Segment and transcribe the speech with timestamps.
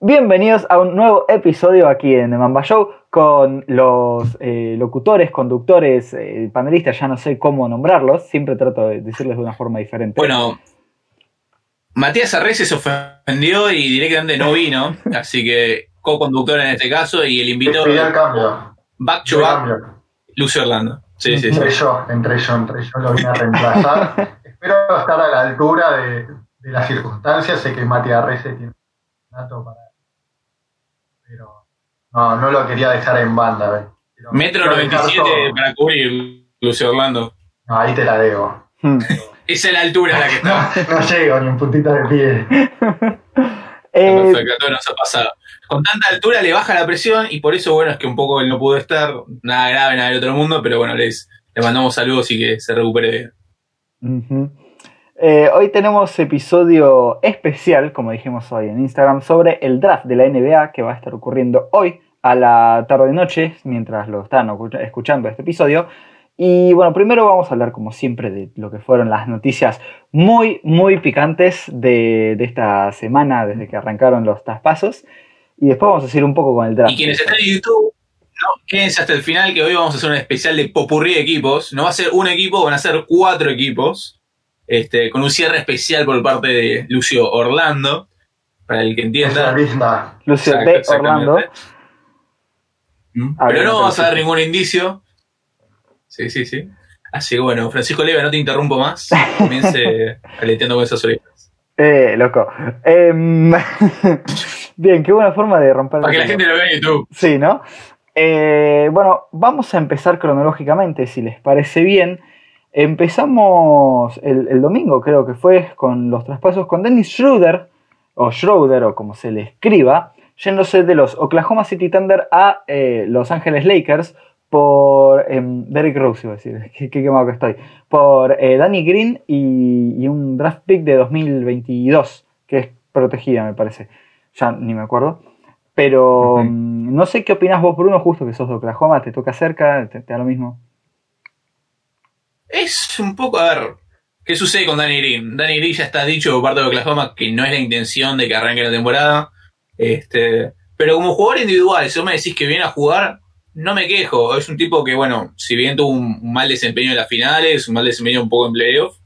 [0.00, 6.12] Bienvenidos a un nuevo episodio aquí en The Mamba Show con los eh, locutores, conductores,
[6.12, 10.20] eh, panelistas, ya no sé cómo nombrarlos, siempre trato de decirles de una forma diferente.
[10.20, 10.60] Bueno,
[11.94, 17.40] Matías Arrece se ofendió y directamente no vino, así que co-conductor en este caso y
[17.40, 18.76] el invitado Pedí el cambio.
[18.98, 19.76] back to back, cambio.
[20.36, 21.00] Lucio Orlando.
[21.16, 21.56] Sí, sí, sí.
[21.56, 24.38] Entré yo, entré yo, entré yo, lo vine a reemplazar.
[24.44, 26.26] Espero estar a la altura de,
[26.58, 27.60] de las circunstancias.
[27.60, 28.74] Sé que Matías Rece tiene un
[29.30, 29.85] dato para.
[31.28, 31.66] Pero
[32.12, 33.70] no, no lo quería dejar en banda.
[33.70, 33.82] ¿ves?
[34.14, 35.54] Quiero- Metro quiero dejar 97 todo.
[35.54, 37.34] para cubrir Lucio Orlando.
[37.66, 38.70] No, ahí te la debo.
[38.82, 38.98] Hmm.
[39.46, 40.72] Esa es la altura a la que está.
[40.90, 42.46] no llego ni en puntita de pie.
[43.98, 45.32] Eh, todos nos ha pasado.
[45.68, 48.42] Con tanta altura le baja la presión y por eso, bueno, es que un poco
[48.42, 49.14] él no pudo estar.
[49.42, 52.74] Nada grave, nada del otro mundo, pero bueno, les, le mandamos saludos y que se
[52.74, 53.32] recupere bien.
[54.28, 54.65] Ujú.
[55.18, 60.28] Eh, hoy tenemos episodio especial, como dijimos hoy en Instagram, sobre el draft de la
[60.28, 64.50] NBA que va a estar ocurriendo hoy a la tarde-noche, mientras lo están
[64.80, 65.88] escuchando este episodio.
[66.36, 69.80] Y bueno, primero vamos a hablar, como siempre, de lo que fueron las noticias
[70.12, 75.06] muy, muy picantes de, de esta semana, desde que arrancaron los traspasos.
[75.56, 76.92] Y después vamos a seguir un poco con el draft.
[76.92, 77.94] Y quienes están en YouTube,
[78.42, 81.20] no, quédense hasta el final que hoy vamos a hacer un especial de popurrí de
[81.20, 81.72] equipos.
[81.72, 84.20] No va a ser un equipo, van a ser cuatro equipos.
[84.66, 88.08] Este, con un cierre especial por parte de Lucio Orlando.
[88.66, 89.56] Para el que entienda.
[89.56, 90.18] Lista.
[90.24, 90.82] Lucio de.
[90.88, 91.38] Orlando.
[93.14, 95.02] Mm, Pero no vamos a dar ningún indicio.
[96.06, 96.68] Sí, sí, sí.
[97.12, 99.08] Así que bueno, Francisco Leva, no te interrumpo más.
[99.38, 101.52] Comience aleteando con esas orejas.
[101.76, 102.46] Eh, loco.
[102.84, 103.52] Em,
[104.76, 107.08] bien, qué buena forma de romper Para que la gente lo vea en YouTube.
[107.10, 107.62] Sí, ¿no?
[108.14, 112.20] Eh, bueno, vamos a empezar cronológicamente, si les parece bien.
[112.78, 117.70] Empezamos el, el domingo, creo que fue, con los traspasos con Dennis Schroeder,
[118.12, 123.06] o Schroeder, o como se le escriba, yéndose de los Oklahoma City Thunder a eh,
[123.08, 124.14] Los Ángeles Lakers
[124.50, 127.56] por em, Derrick Rose, iba a decir, qué, qué quemado que estoy,
[127.88, 133.54] por eh, Danny Green y, y un draft pick de 2022, que es protegida, me
[133.54, 133.88] parece.
[134.34, 135.20] Ya ni me acuerdo.
[135.74, 139.32] Pero mm, no sé qué opinas vos, Bruno, justo que sos de Oklahoma, te toca
[139.32, 140.58] cerca, te, te da lo mismo.
[142.48, 143.74] Es un poco, a ver,
[144.24, 145.36] ¿qué sucede con Danny Green?
[145.36, 148.28] Danny Green ya está dicho por parte de Oklahoma que no es la intención de
[148.28, 149.30] que arranque la temporada.
[149.76, 153.20] Este, pero como jugador individual, si vos me decís que viene a jugar,
[153.54, 154.36] no me quejo.
[154.36, 157.74] Es un tipo que, bueno, si bien tuvo un, mal desempeño en las finales, un
[157.74, 158.98] mal desempeño un poco en playoff,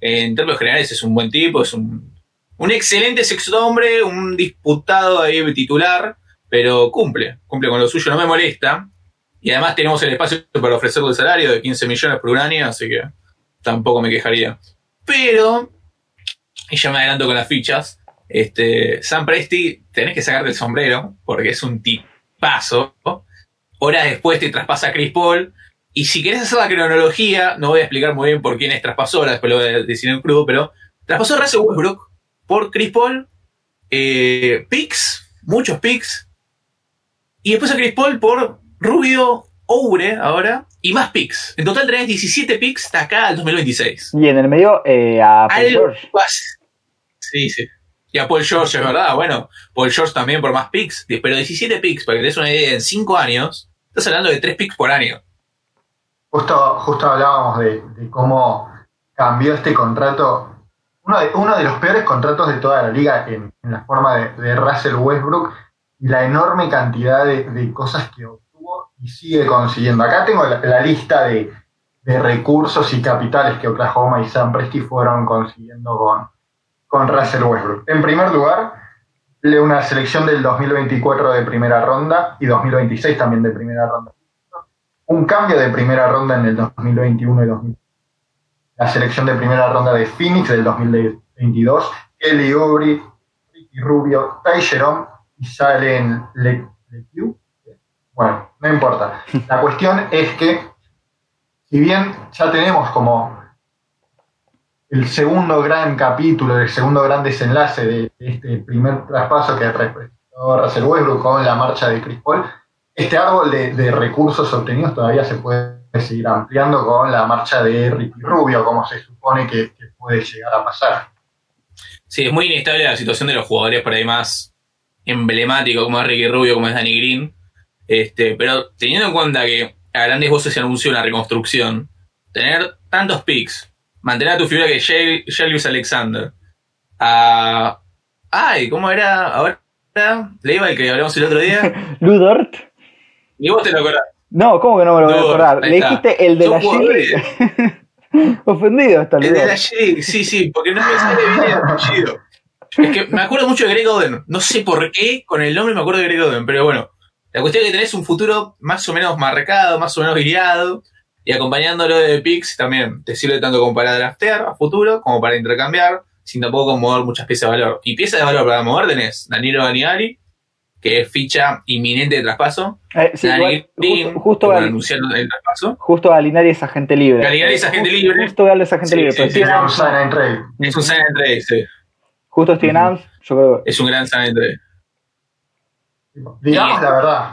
[0.00, 2.14] en términos generales es un buen tipo, es un,
[2.56, 6.16] un excelente sexto hombre, un disputado ahí titular,
[6.48, 8.88] pero cumple, cumple con lo suyo, no me molesta.
[9.46, 12.66] Y además tenemos el espacio para ofrecerle el salario de 15 millones por un año,
[12.66, 13.00] así que
[13.62, 14.58] tampoco me quejaría.
[15.04, 15.70] Pero,
[16.68, 21.14] y ya me adelanto con las fichas, este, Sam Presti, tenés que sacarte el sombrero,
[21.24, 22.96] porque es un tipazo.
[23.78, 25.54] Horas después te traspasa Chris Paul.
[25.92, 29.24] Y si querés hacer la cronología, no voy a explicar muy bien por quiénes traspasó,
[29.24, 30.72] después lo voy a decir en crudo, pero
[31.04, 32.10] traspasó a Russell Westbrook
[32.48, 33.28] por Chris Paul,
[33.90, 36.28] eh, picks, muchos picks,
[37.44, 41.54] y después a Chris Paul por Rubio Oure ahora, y más picks.
[41.56, 44.12] En total tenés 17 picks hasta acá al 2026.
[44.14, 46.40] Y en el medio eh, a Paul Algo George.
[47.18, 47.66] Sí, sí.
[48.12, 49.14] Y a Paul George, es verdad.
[49.16, 51.04] Bueno, Paul George también por más picks.
[51.08, 54.40] Pero 17 picks, para que te des una idea, en 5 años, estás hablando de
[54.40, 55.20] 3 picks por año.
[56.30, 58.72] Justo, justo hablábamos de, de cómo
[59.14, 60.54] cambió este contrato.
[61.02, 64.16] Uno de, uno de los peores contratos de toda la liga en, en la forma
[64.16, 65.52] de, de Russell Westbrook
[65.98, 68.24] y la enorme cantidad de, de cosas que
[69.08, 70.04] sigue consiguiendo.
[70.04, 71.52] Acá tengo la, lista de,
[72.02, 76.28] de recursos y capitales que Oklahoma y Sam Presti fueron consiguiendo con,
[76.86, 77.88] con Russell Westbrook.
[77.88, 78.74] En primer lugar,
[79.42, 84.12] le una selección del 2024 de primera ronda y 2026 también de primera ronda
[85.06, 87.78] un cambio de primera ronda en el 2021 y 2000.
[88.76, 93.02] La selección de primera ronda de Phoenix del 2022, Kelly Oubre,
[93.52, 94.60] Ricky Rubio, Ty
[95.38, 97.38] y Salen Le Lepew.
[98.12, 99.24] Bueno, no importa.
[99.48, 100.60] La cuestión es que,
[101.68, 103.36] si bien ya tenemos como
[104.88, 110.84] el segundo gran capítulo, el segundo gran desenlace de este primer traspaso que representó Russell
[110.84, 112.44] Westbrook con la marcha de Chris Paul,
[112.94, 118.20] este árbol de, recursos obtenidos todavía se puede seguir ampliando con la marcha de Ricky
[118.20, 121.08] Rubio, como se supone que, que puede llegar a pasar.
[122.06, 124.54] Sí, es muy inestable la situación de los jugadores por ahí más
[125.04, 127.36] emblemáticos, como es Ricky Rubio, como es Danny Green.
[127.88, 131.88] Este, pero teniendo en cuenta que a grandes voces se anunció una reconstrucción,
[132.32, 133.72] tener tantos picks,
[134.02, 136.32] mantener a tu figura que Jellius Alexander,
[136.98, 137.80] a.
[138.30, 139.28] Ay, ¿cómo era?
[139.28, 139.60] Ahora
[140.42, 141.96] Leiva, el que hablamos el otro día.
[142.00, 142.54] Ludort.
[143.38, 144.02] Y vos te lo acordás.
[144.30, 145.60] No, ¿cómo que no me lo voy a acordar?
[145.62, 146.60] Le dijiste el de la.
[146.60, 147.82] G.
[148.44, 152.18] Ofendido está El de la G, sí, sí, porque no me sale bien el apellido.
[152.78, 154.24] Es que me acuerdo mucho de Greg Oden.
[154.26, 156.90] No sé por qué, con el nombre me acuerdo de Greg Oden, pero bueno.
[157.36, 160.82] La cuestión es que tenés un futuro más o menos marcado, más o menos guiado,
[161.24, 165.36] y acompañándolo de Pix también te sirve tanto como para draftear a futuro, como para
[165.36, 167.80] intercambiar, sin tampoco mover muchas piezas de valor.
[167.84, 170.18] Y piezas de valor para mover tenés Danilo Daniali,
[170.80, 172.80] que es ficha inminente de traspaso.
[172.94, 174.52] Eh, sí, Dani igual, Green, justo, justo,
[175.14, 175.78] el traspaso.
[176.50, 177.22] es agente libre.
[177.22, 178.22] Galinari es agente Justo- libre.
[178.24, 179.12] Justo Galo es agente Sí, libre.
[179.12, 180.38] sí, pero Era un sign and trade.
[180.60, 181.64] Es un sign and trade, sí.
[182.28, 184.58] Justo Steven Adams, yo creo Es un gran sign and trade.
[186.40, 186.84] Digamos Sí.
[186.84, 187.30] la verdad,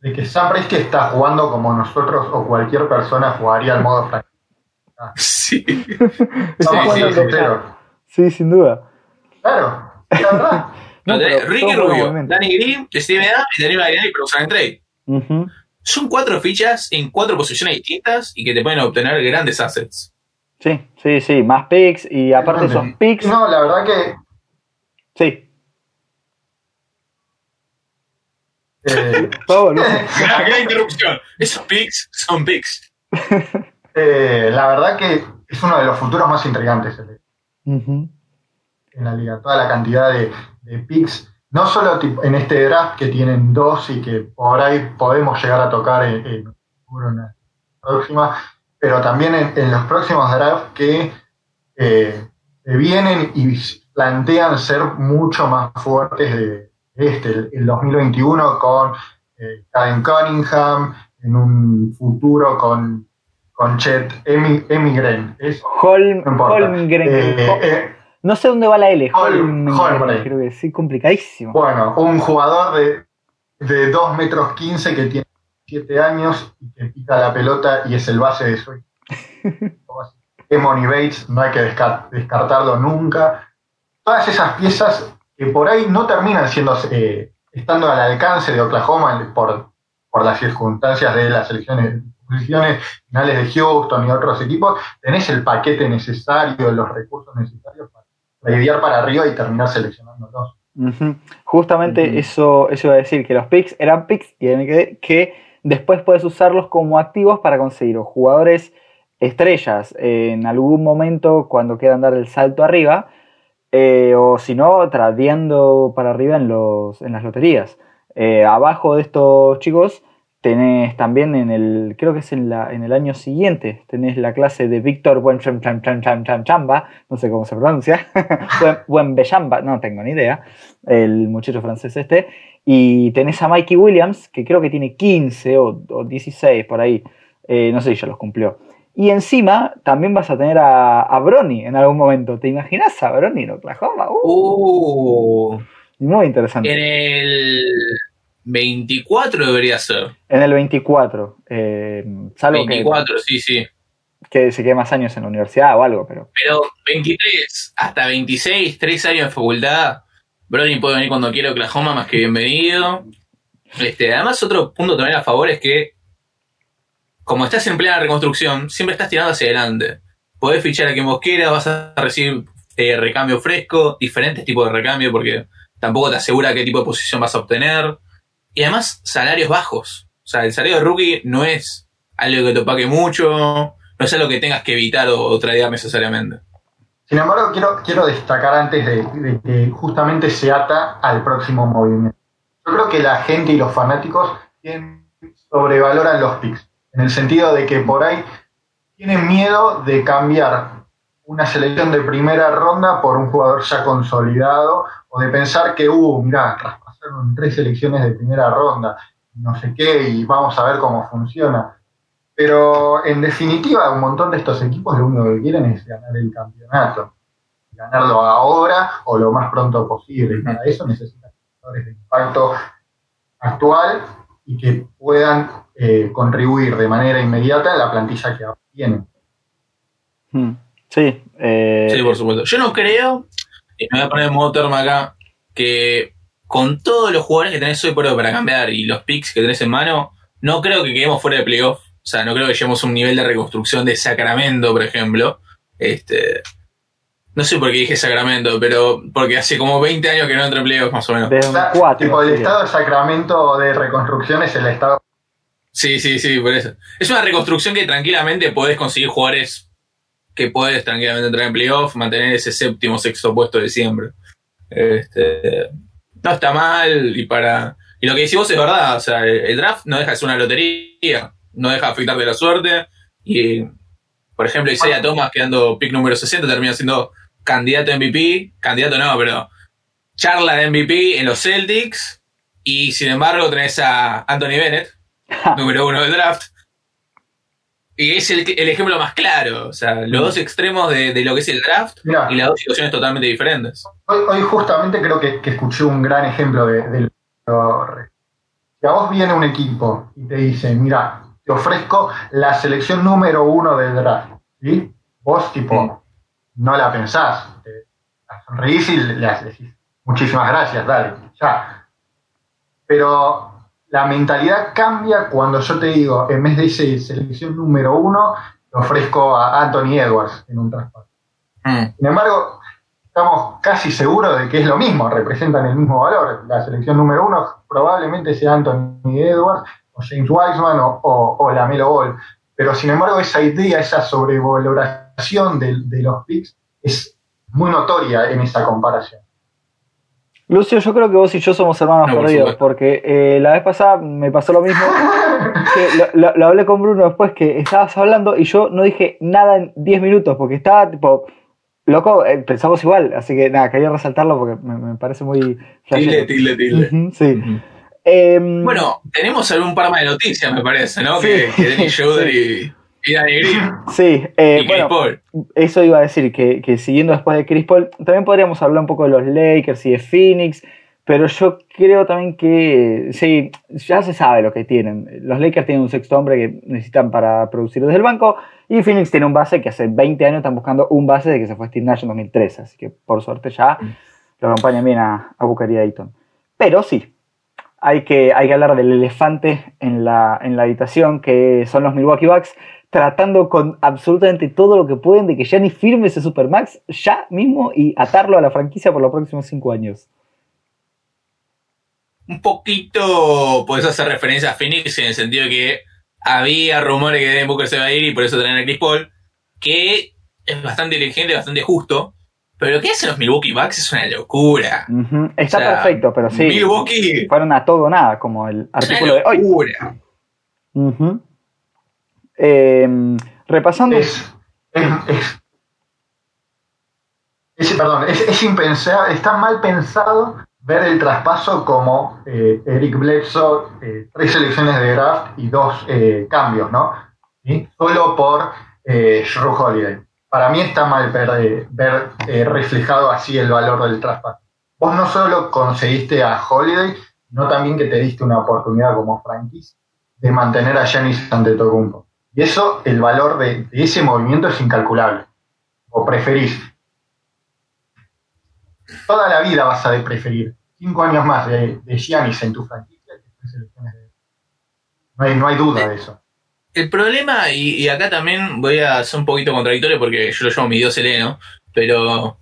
[0.00, 5.12] de que Sam Presti está jugando como nosotros o cualquier persona jugaría al modo franquicia.
[5.16, 5.64] Sí.
[6.58, 7.62] Estamos Sí, sí, sinceros.
[8.06, 8.82] Sí, sin duda.
[9.42, 10.66] Claro, la verdad.
[11.08, 12.12] No, No, tenés pero Ricky Rubio.
[12.26, 14.82] Danny Green, Steven Adams y Danilo Galinari, pero trade.
[15.06, 15.46] Ujú.
[15.82, 20.12] Son cuatro fichas en cuatro posiciones distintas y que te pueden obtener grandes assets.
[20.60, 21.42] Sí, sí, sí.
[21.42, 23.24] Más picks y aparte esos picks.
[23.26, 24.16] No, la verdad que
[25.14, 25.47] Sí.
[28.88, 29.30] Eh.
[30.18, 31.18] Gran, gran interrupción.
[31.38, 32.92] Esos picks son picks.
[33.94, 37.20] eh, la verdad que es uno de los futuros más intrigantes el-
[38.92, 39.40] en la liga.
[39.40, 40.32] Toda la cantidad de,
[40.62, 44.94] de picks, no solo tipo- en este draft que tienen dos y que por ahí
[44.98, 46.54] podemos llegar a tocar en, en,
[46.86, 47.34] futuro, en la
[47.80, 48.36] próxima,
[48.78, 51.12] pero también en, en los próximos drafts que
[51.76, 52.28] eh,
[52.64, 53.56] que vienen y
[53.94, 56.67] plantean ser mucho más fuertes de
[56.98, 58.92] este, el, el 2021 con
[59.38, 63.06] eh, Caden Cunningham, en un futuro con,
[63.52, 65.36] con Chet Emi- Emigren.
[65.38, 66.44] Es, Holm, no.
[66.44, 67.08] Holmgren.
[67.08, 69.10] Eh, eh, no sé dónde va la L.
[69.12, 71.52] Hol- Holmgren, creo que sí, complicadísimo.
[71.52, 73.06] Bueno, un jugador de,
[73.64, 75.26] de 2 metros 15 que tiene
[75.66, 78.72] 7 años y que pica la pelota y es el base de su
[79.44, 80.02] equipo.
[80.50, 83.48] Emony Bates, no hay que desca- descartarlo nunca.
[84.02, 89.32] Todas esas piezas que por ahí no terminan siendo eh, estando al alcance de Oklahoma
[89.34, 89.70] por,
[90.10, 95.42] por las circunstancias de las elecciones posiciones finales de Houston y otros equipos, tenés el
[95.42, 100.54] paquete necesario, los recursos necesarios para lidiar para arriba y terminar seleccionándolos.
[100.74, 101.16] Ujú.
[101.44, 106.02] Justamente eso, eso iba a decir, que los picks eran picks y quedé que después
[106.02, 108.72] puedes usarlos como activos para conseguir o jugadores
[109.18, 113.08] estrellas en algún momento cuando quieran dar el salto arriba,
[113.72, 117.78] eh, o si no, tradeando para arriba en, los, en las loterías.
[118.14, 120.02] Eh, abajo de estos chicos
[120.40, 124.32] tenés también en el, creo que es en, la, en el año siguiente, tenés la
[124.32, 125.22] clase de Víctor
[126.44, 128.06] Chamba, no sé cómo se pronuncia,
[128.86, 130.42] Buenbechamba, no tengo ni idea,
[130.86, 132.28] el muchacho francés este,
[132.64, 137.02] y tenés a Mikey Williams, que creo que tiene 15 o, o 16 por ahí,
[137.48, 138.58] eh, no sé si ya los cumplió.
[139.00, 142.36] Y encima también vas a tener a, a Bronny en algún momento.
[142.40, 144.08] ¿Te imaginas a Bronny en Oklahoma?
[144.10, 145.60] Uh, Uh,
[146.00, 146.68] muy interesante.
[146.72, 147.62] en el
[148.42, 150.16] 24 debería ser.
[150.28, 151.36] En el 24.
[151.48, 152.04] eh,
[152.34, 153.64] salvo que- 24, sí, sí.
[154.28, 156.30] que, se quede más años en la universidad o algo, pero.
[156.34, 159.98] Pero 23 hasta 26, 3 años de facultad.
[160.48, 163.04] Brony puede venir cuando quiera a Oklahoma, más que bienvenido.
[163.80, 165.92] Este, además, otro punto también a favor es que,
[167.28, 170.00] como estás en plena reconstrucción, siempre estás tirando hacia adelante.
[170.38, 172.44] Podés fichar a quien vos quieras, vas a recibir
[172.76, 175.46] eh, recambio fresco, diferentes tipos de recambio, porque
[175.78, 177.98] tampoco te asegura qué tipo de posición vas a obtener.
[178.54, 180.08] Y además, salarios bajos.
[180.24, 184.12] O sea, el salario de rookie no es algo que te opaque mucho, no es
[184.14, 186.40] algo que tengas que evitar o, o tradear necesariamente.
[187.04, 192.16] Sin embargo, quiero, quiero destacar antes de, que justamente se ata al próximo movimiento.
[192.66, 194.38] Yo creo que la gente y los fanáticos
[195.50, 196.67] sobrevaloran los picks,
[196.98, 198.24] en el sentido de que por ahí
[198.96, 200.82] tienen miedo de cambiar
[201.26, 206.22] una selección de primera ronda por un jugador ya consolidado, o de pensar que, uh,
[206.22, 208.96] mirá, traspasaron tres selecciones de primera ronda,
[209.36, 211.76] no sé qué, y vamos a ver cómo funciona.
[212.34, 216.32] Pero en definitiva, un montón de estos equipos lo único que quieren es ganar el
[216.32, 217.12] campeonato.
[217.70, 220.38] Ganarlo ahora o lo más pronto posible.
[220.38, 222.54] Y para eso necesitan jugadores de impacto
[223.38, 224.02] actual
[224.50, 229.06] y que puedan eh, contribuir de manera inmediata a la plantilla que ahora tienen.
[230.32, 230.50] hmm,
[230.88, 231.22] Sí.
[231.38, 232.44] eh, Sí, por supuesto.
[232.44, 233.26] Yo no creo,
[233.76, 235.14] y me voy a poner en modo termo acá,
[235.54, 236.14] que
[236.46, 239.42] con todos los jugadores que tenés hoy por hoy para cambiar y los picks que
[239.42, 241.80] tenés en mano, no creo que quedemos fuera de playoff.
[241.80, 245.40] O sea, no creo que lleguemos a un nivel de reconstrucción de Sacramento, por ejemplo.
[245.78, 246.40] Este,
[247.38, 250.58] No sé por qué dije Sacramento, pero porque hace como 20 años que no entro
[250.58, 251.30] en playoffs más o menos.
[251.30, 251.96] Desde O sea, 2004.
[252.04, 255.00] tipo, el estado de Sacramento de reconstrucción es el estado.
[255.70, 256.72] Sí, sí, sí, por eso.
[256.98, 259.70] Es una reconstrucción que tranquilamente podés conseguir jugadores
[260.34, 264.08] que podés tranquilamente entrar en playoff, mantener ese séptimo, sexto puesto de siempre.
[264.68, 265.70] Este,
[266.20, 267.76] no está mal y para...
[268.00, 270.16] Y lo que decís vos es verdad, o sea, el, el draft no deja de
[270.16, 272.88] ser una lotería, no deja de afectarte la suerte
[273.22, 273.62] y,
[274.34, 277.12] por ejemplo, Isaiah Thomas quedando pick número 60 termina siendo
[277.48, 279.48] candidato a MVP, candidato no, pero
[280.14, 282.22] charla de MVP en los Celtics
[282.62, 284.90] y sin embargo tenés a Anthony Bennett,
[285.56, 286.42] número uno del draft.
[287.96, 291.34] Y es el, el ejemplo más claro, o sea, los dos extremos de, de lo
[291.34, 293.82] que es el draft y las dos situaciones totalmente diferentes.
[294.04, 297.08] hoy, hoy justamente creo que, que escuché un gran ejemplo de, de
[297.46, 297.88] lo
[298.78, 303.44] Si a vos viene un equipo y te dice, mira, te ofrezco la selección número
[303.44, 304.92] uno del draft, ¿sí?
[305.22, 305.97] Vos, tipo,
[306.58, 307.86] no la pensás, te
[308.28, 309.74] la sonreís y le decís,
[310.04, 311.86] muchísimas gracias, dale, ya.
[312.86, 313.52] Pero
[313.88, 318.34] la mentalidad cambia cuando yo te digo, en vez de esa selección número uno,
[318.70, 321.08] te ofrezco a Anthony Edwards en un traspaso.
[321.64, 321.84] Mm.
[321.96, 322.60] Sin embargo,
[323.04, 326.44] estamos casi seguros de que es lo mismo, representan el mismo valor.
[326.48, 329.62] La selección número uno probablemente sea Anthony Edwards
[329.92, 332.16] o James Wiseman o, o, o Lamelo Ball.
[332.56, 335.07] Pero sin embargo, esa idea, esa sobrevaloración
[335.58, 337.16] de, de los picks es
[337.48, 339.20] muy notoria en esa comparación.
[340.48, 343.62] Lucio, yo creo que vos y yo somos hermanos No, perdidos, porque eh, la vez
[343.62, 344.80] pasada me pasó lo mismo.
[345.74, 349.18] que lo, lo- lo hablé con Bruno después que estabas hablando y yo no dije
[349.20, 351.26] nada en 10 minutos, porque estaba tipo,
[351.84, 355.58] loco, eh, pensamos igual, así que nada, quería resaltarlo porque me, me parece muy...
[355.90, 357.10] Tilde, tilde, tilde.
[357.12, 357.42] Sí.
[358.04, 361.20] Em, Bueno, tenemos algún par más de noticias, me parece, ¿no?
[361.20, 361.28] Sí.
[361.28, 362.72] Que, que Dennis Schroeder y,
[363.04, 365.20] Green sí, eh, y Chris bueno, Paul.
[365.54, 368.86] Eso iba a decir, que, que siguiendo después de Chris Paul, también podríamos hablar un
[368.86, 370.62] poco de los Lakers y de Phoenix,
[371.04, 375.08] pero yo creo también que, sí, ya se sabe lo que tienen.
[375.22, 378.36] Los Lakers tienen un sexto hombre que necesitan para producir desde el banco,
[378.68, 381.46] y Phoenix tiene un base que hace 20 años están buscando un base de que
[381.46, 383.78] se fue Steve Nash en 2013, así que por suerte ya
[384.40, 386.12] lo acompañan bien a, a Booker y a Ayton.
[386.56, 387.14] Pero sí,
[387.80, 391.94] hay que, hay que hablar del elefante en la, en la habitación, que son los
[391.94, 392.54] Milwaukee Bucks,
[392.90, 397.70] tratando con absolutamente todo lo que pueden de que Gianni firme ese Supermax ya mismo
[397.74, 400.08] y atarlo a la franquicia por los próximos cinco años.
[402.26, 405.80] Un poquito podés hacer referencia a Phoenix en el sentido de que
[406.20, 408.78] había rumores que Devin Booker se iba a ir y por eso traen a Chris
[408.78, 409.10] Paul,
[409.60, 410.12] que
[410.44, 412.14] es bastante inteligente, bastante justo.
[412.58, 414.86] Pero lo que hacen los Milwaukee Bucks es una locura.
[415.36, 416.42] Está O sea, perfecto, pero sí.
[416.44, 419.38] Milwaukee Fueron a todo o nada, como el artículo de hoy.
[419.38, 419.96] locura.
[420.74, 421.22] Ujú.
[422.38, 423.16] Em,
[423.46, 423.96] repasando.
[423.96, 424.34] Es,
[424.72, 425.40] es,
[427.56, 434.78] es- impensable, está mal pensado ver el traspaso como eh, Eric Bledsoe, eh, tres selecciones
[434.78, 436.92] de draft y dos eh, cambios, ¿no?
[437.78, 438.52] Solo por
[438.84, 440.00] eh, Holiday.
[440.28, 442.10] Para mí está mal ver,
[442.46, 444.38] reflejado así el valor del traspaso.
[444.78, 446.94] Vos no solo conseguiste a Holiday,
[447.28, 449.76] sino también que te diste una oportunidad como franquicia
[450.16, 452.07] de mantener a Giannis Antetokounmpo.
[452.38, 455.24] Y eso, el valor de, ese movimiento es incalculable.
[455.90, 456.56] O preferís.
[459.08, 462.64] Toda la vida vas a de preferir cinco años más de, de Giannis en tu
[462.64, 463.14] franquicia
[465.16, 466.22] No hay, no hay duda de eso.
[466.74, 470.54] El problema, y, y acá también voy a ser un poquito contradictorio porque yo lo
[470.54, 471.40] llamo mi dios heleno,
[471.74, 472.38] pero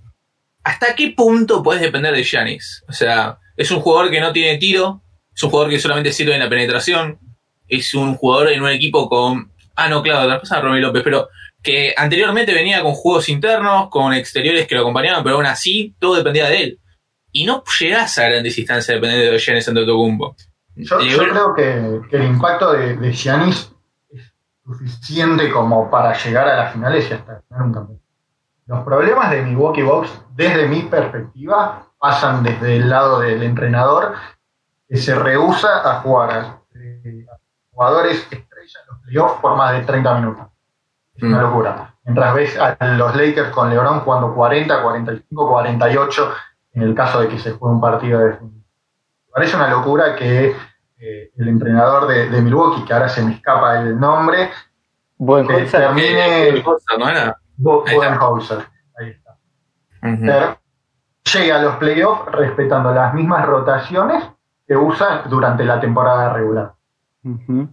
[0.62, 2.84] ¿hasta qué punto puedes depender de Giannis?
[2.86, 5.00] O sea, es un jugador que no tiene tiro,
[5.34, 7.18] es un jugador que solamente sirve en la penetración,
[7.66, 9.55] es un jugador en un equipo con...
[9.76, 11.28] Ah, no, claro, traspasa a Romeo López, pero
[11.62, 16.14] que anteriormente venía con juegos internos, con exteriores que lo acompañaban, pero aún así todo
[16.14, 16.80] dependía de él.
[17.32, 20.36] Y no llegás a grandes instancias dependiendo de Giannis Antetokounmpo.
[20.76, 23.72] Yo, yo creo que, que el impacto de, de Giannis
[24.10, 24.32] es
[24.64, 28.00] suficiente como para llegar a las finales y hasta ganar un campeón.
[28.66, 34.14] Los problemas de Milwaukee Bucks, desde mi perspectiva, pasan desde el lado del entrenador
[34.88, 37.38] que se rehúsa a jugar a, eh, a
[37.70, 38.26] jugadores
[38.74, 40.46] en los playoffs por más de 30 minutos.
[41.14, 41.42] Es una Mm.
[41.42, 41.94] locura.
[42.04, 46.32] Mientras ves a los Lakers con LeBron jugando 40, 45, 48
[46.74, 48.38] en el caso de que se juegue un partido de
[49.32, 50.56] Parece una locura que
[50.98, 54.50] eh, el entrenador de, de Milwaukee, que ahora se me escapa el nombre,
[55.18, 55.78] Buen que concepto.
[55.78, 56.62] termine
[56.98, 57.36] ¿no era?
[57.56, 57.84] Bo-
[58.98, 59.36] Ahí está.
[60.00, 60.58] Pero
[61.34, 64.24] llega a los playoffs respetando las mismas rotaciones
[64.66, 66.72] que usa durante la temporada regular.
[67.24, 67.68] Ujú.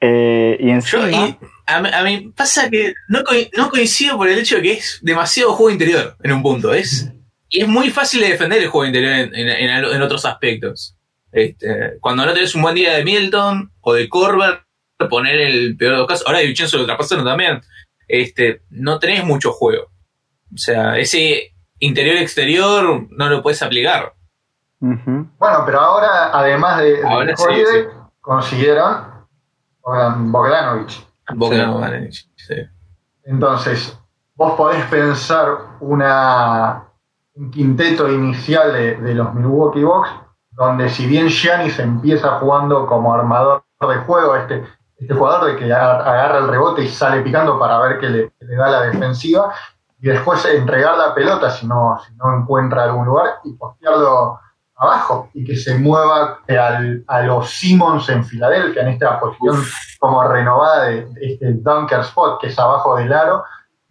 [0.00, 1.08] Eh, y Yo, encima.
[1.28, 4.62] y a, mí- a mí pasa que no, co- no coincido por el hecho de
[4.62, 6.72] que es demasiado juego interior en un punto.
[6.72, 7.12] Es,
[7.48, 10.96] y es muy fácil de defender el juego interior en, en- en- en otros aspectos.
[11.32, 14.62] Este, cuando no tenés un buen día de Milton o de Corber,
[15.08, 16.26] poner el peor de los casos.
[16.26, 17.60] Ahora de Vincenzo lo traspasaron también.
[18.08, 19.84] Este, no tenés mucho juego.
[20.52, 24.12] O sea, ese interior-exterior no lo puedes aplicar.
[24.80, 27.88] Bueno, pero ahora, además de, de Ahora sí, Holiday, sí.
[28.20, 29.09] consiguieron
[29.82, 31.06] Bogdan- Bogdanovich.
[31.34, 32.54] Bogdan Sí.
[33.24, 33.98] Entonces,
[34.34, 35.46] vos podés pensar
[35.80, 36.84] una,
[37.34, 40.10] un quinteto inicial de, de los Milwaukee Bucks,
[40.52, 44.64] donde si bien Giannis empieza jugando como armador de juego, este,
[44.96, 48.56] este jugador de que agarra el rebote y sale picando para ver que le, le
[48.56, 49.52] da la defensiva,
[50.02, 54.40] y después entregar la pelota si no, si no encuentra algún lugar y postearlo
[54.80, 59.56] abajo y que se mueva al- a los Simmons en Filadelfia en esta posición
[59.98, 63.44] como renovada de, de este dunker spot que es abajo del aro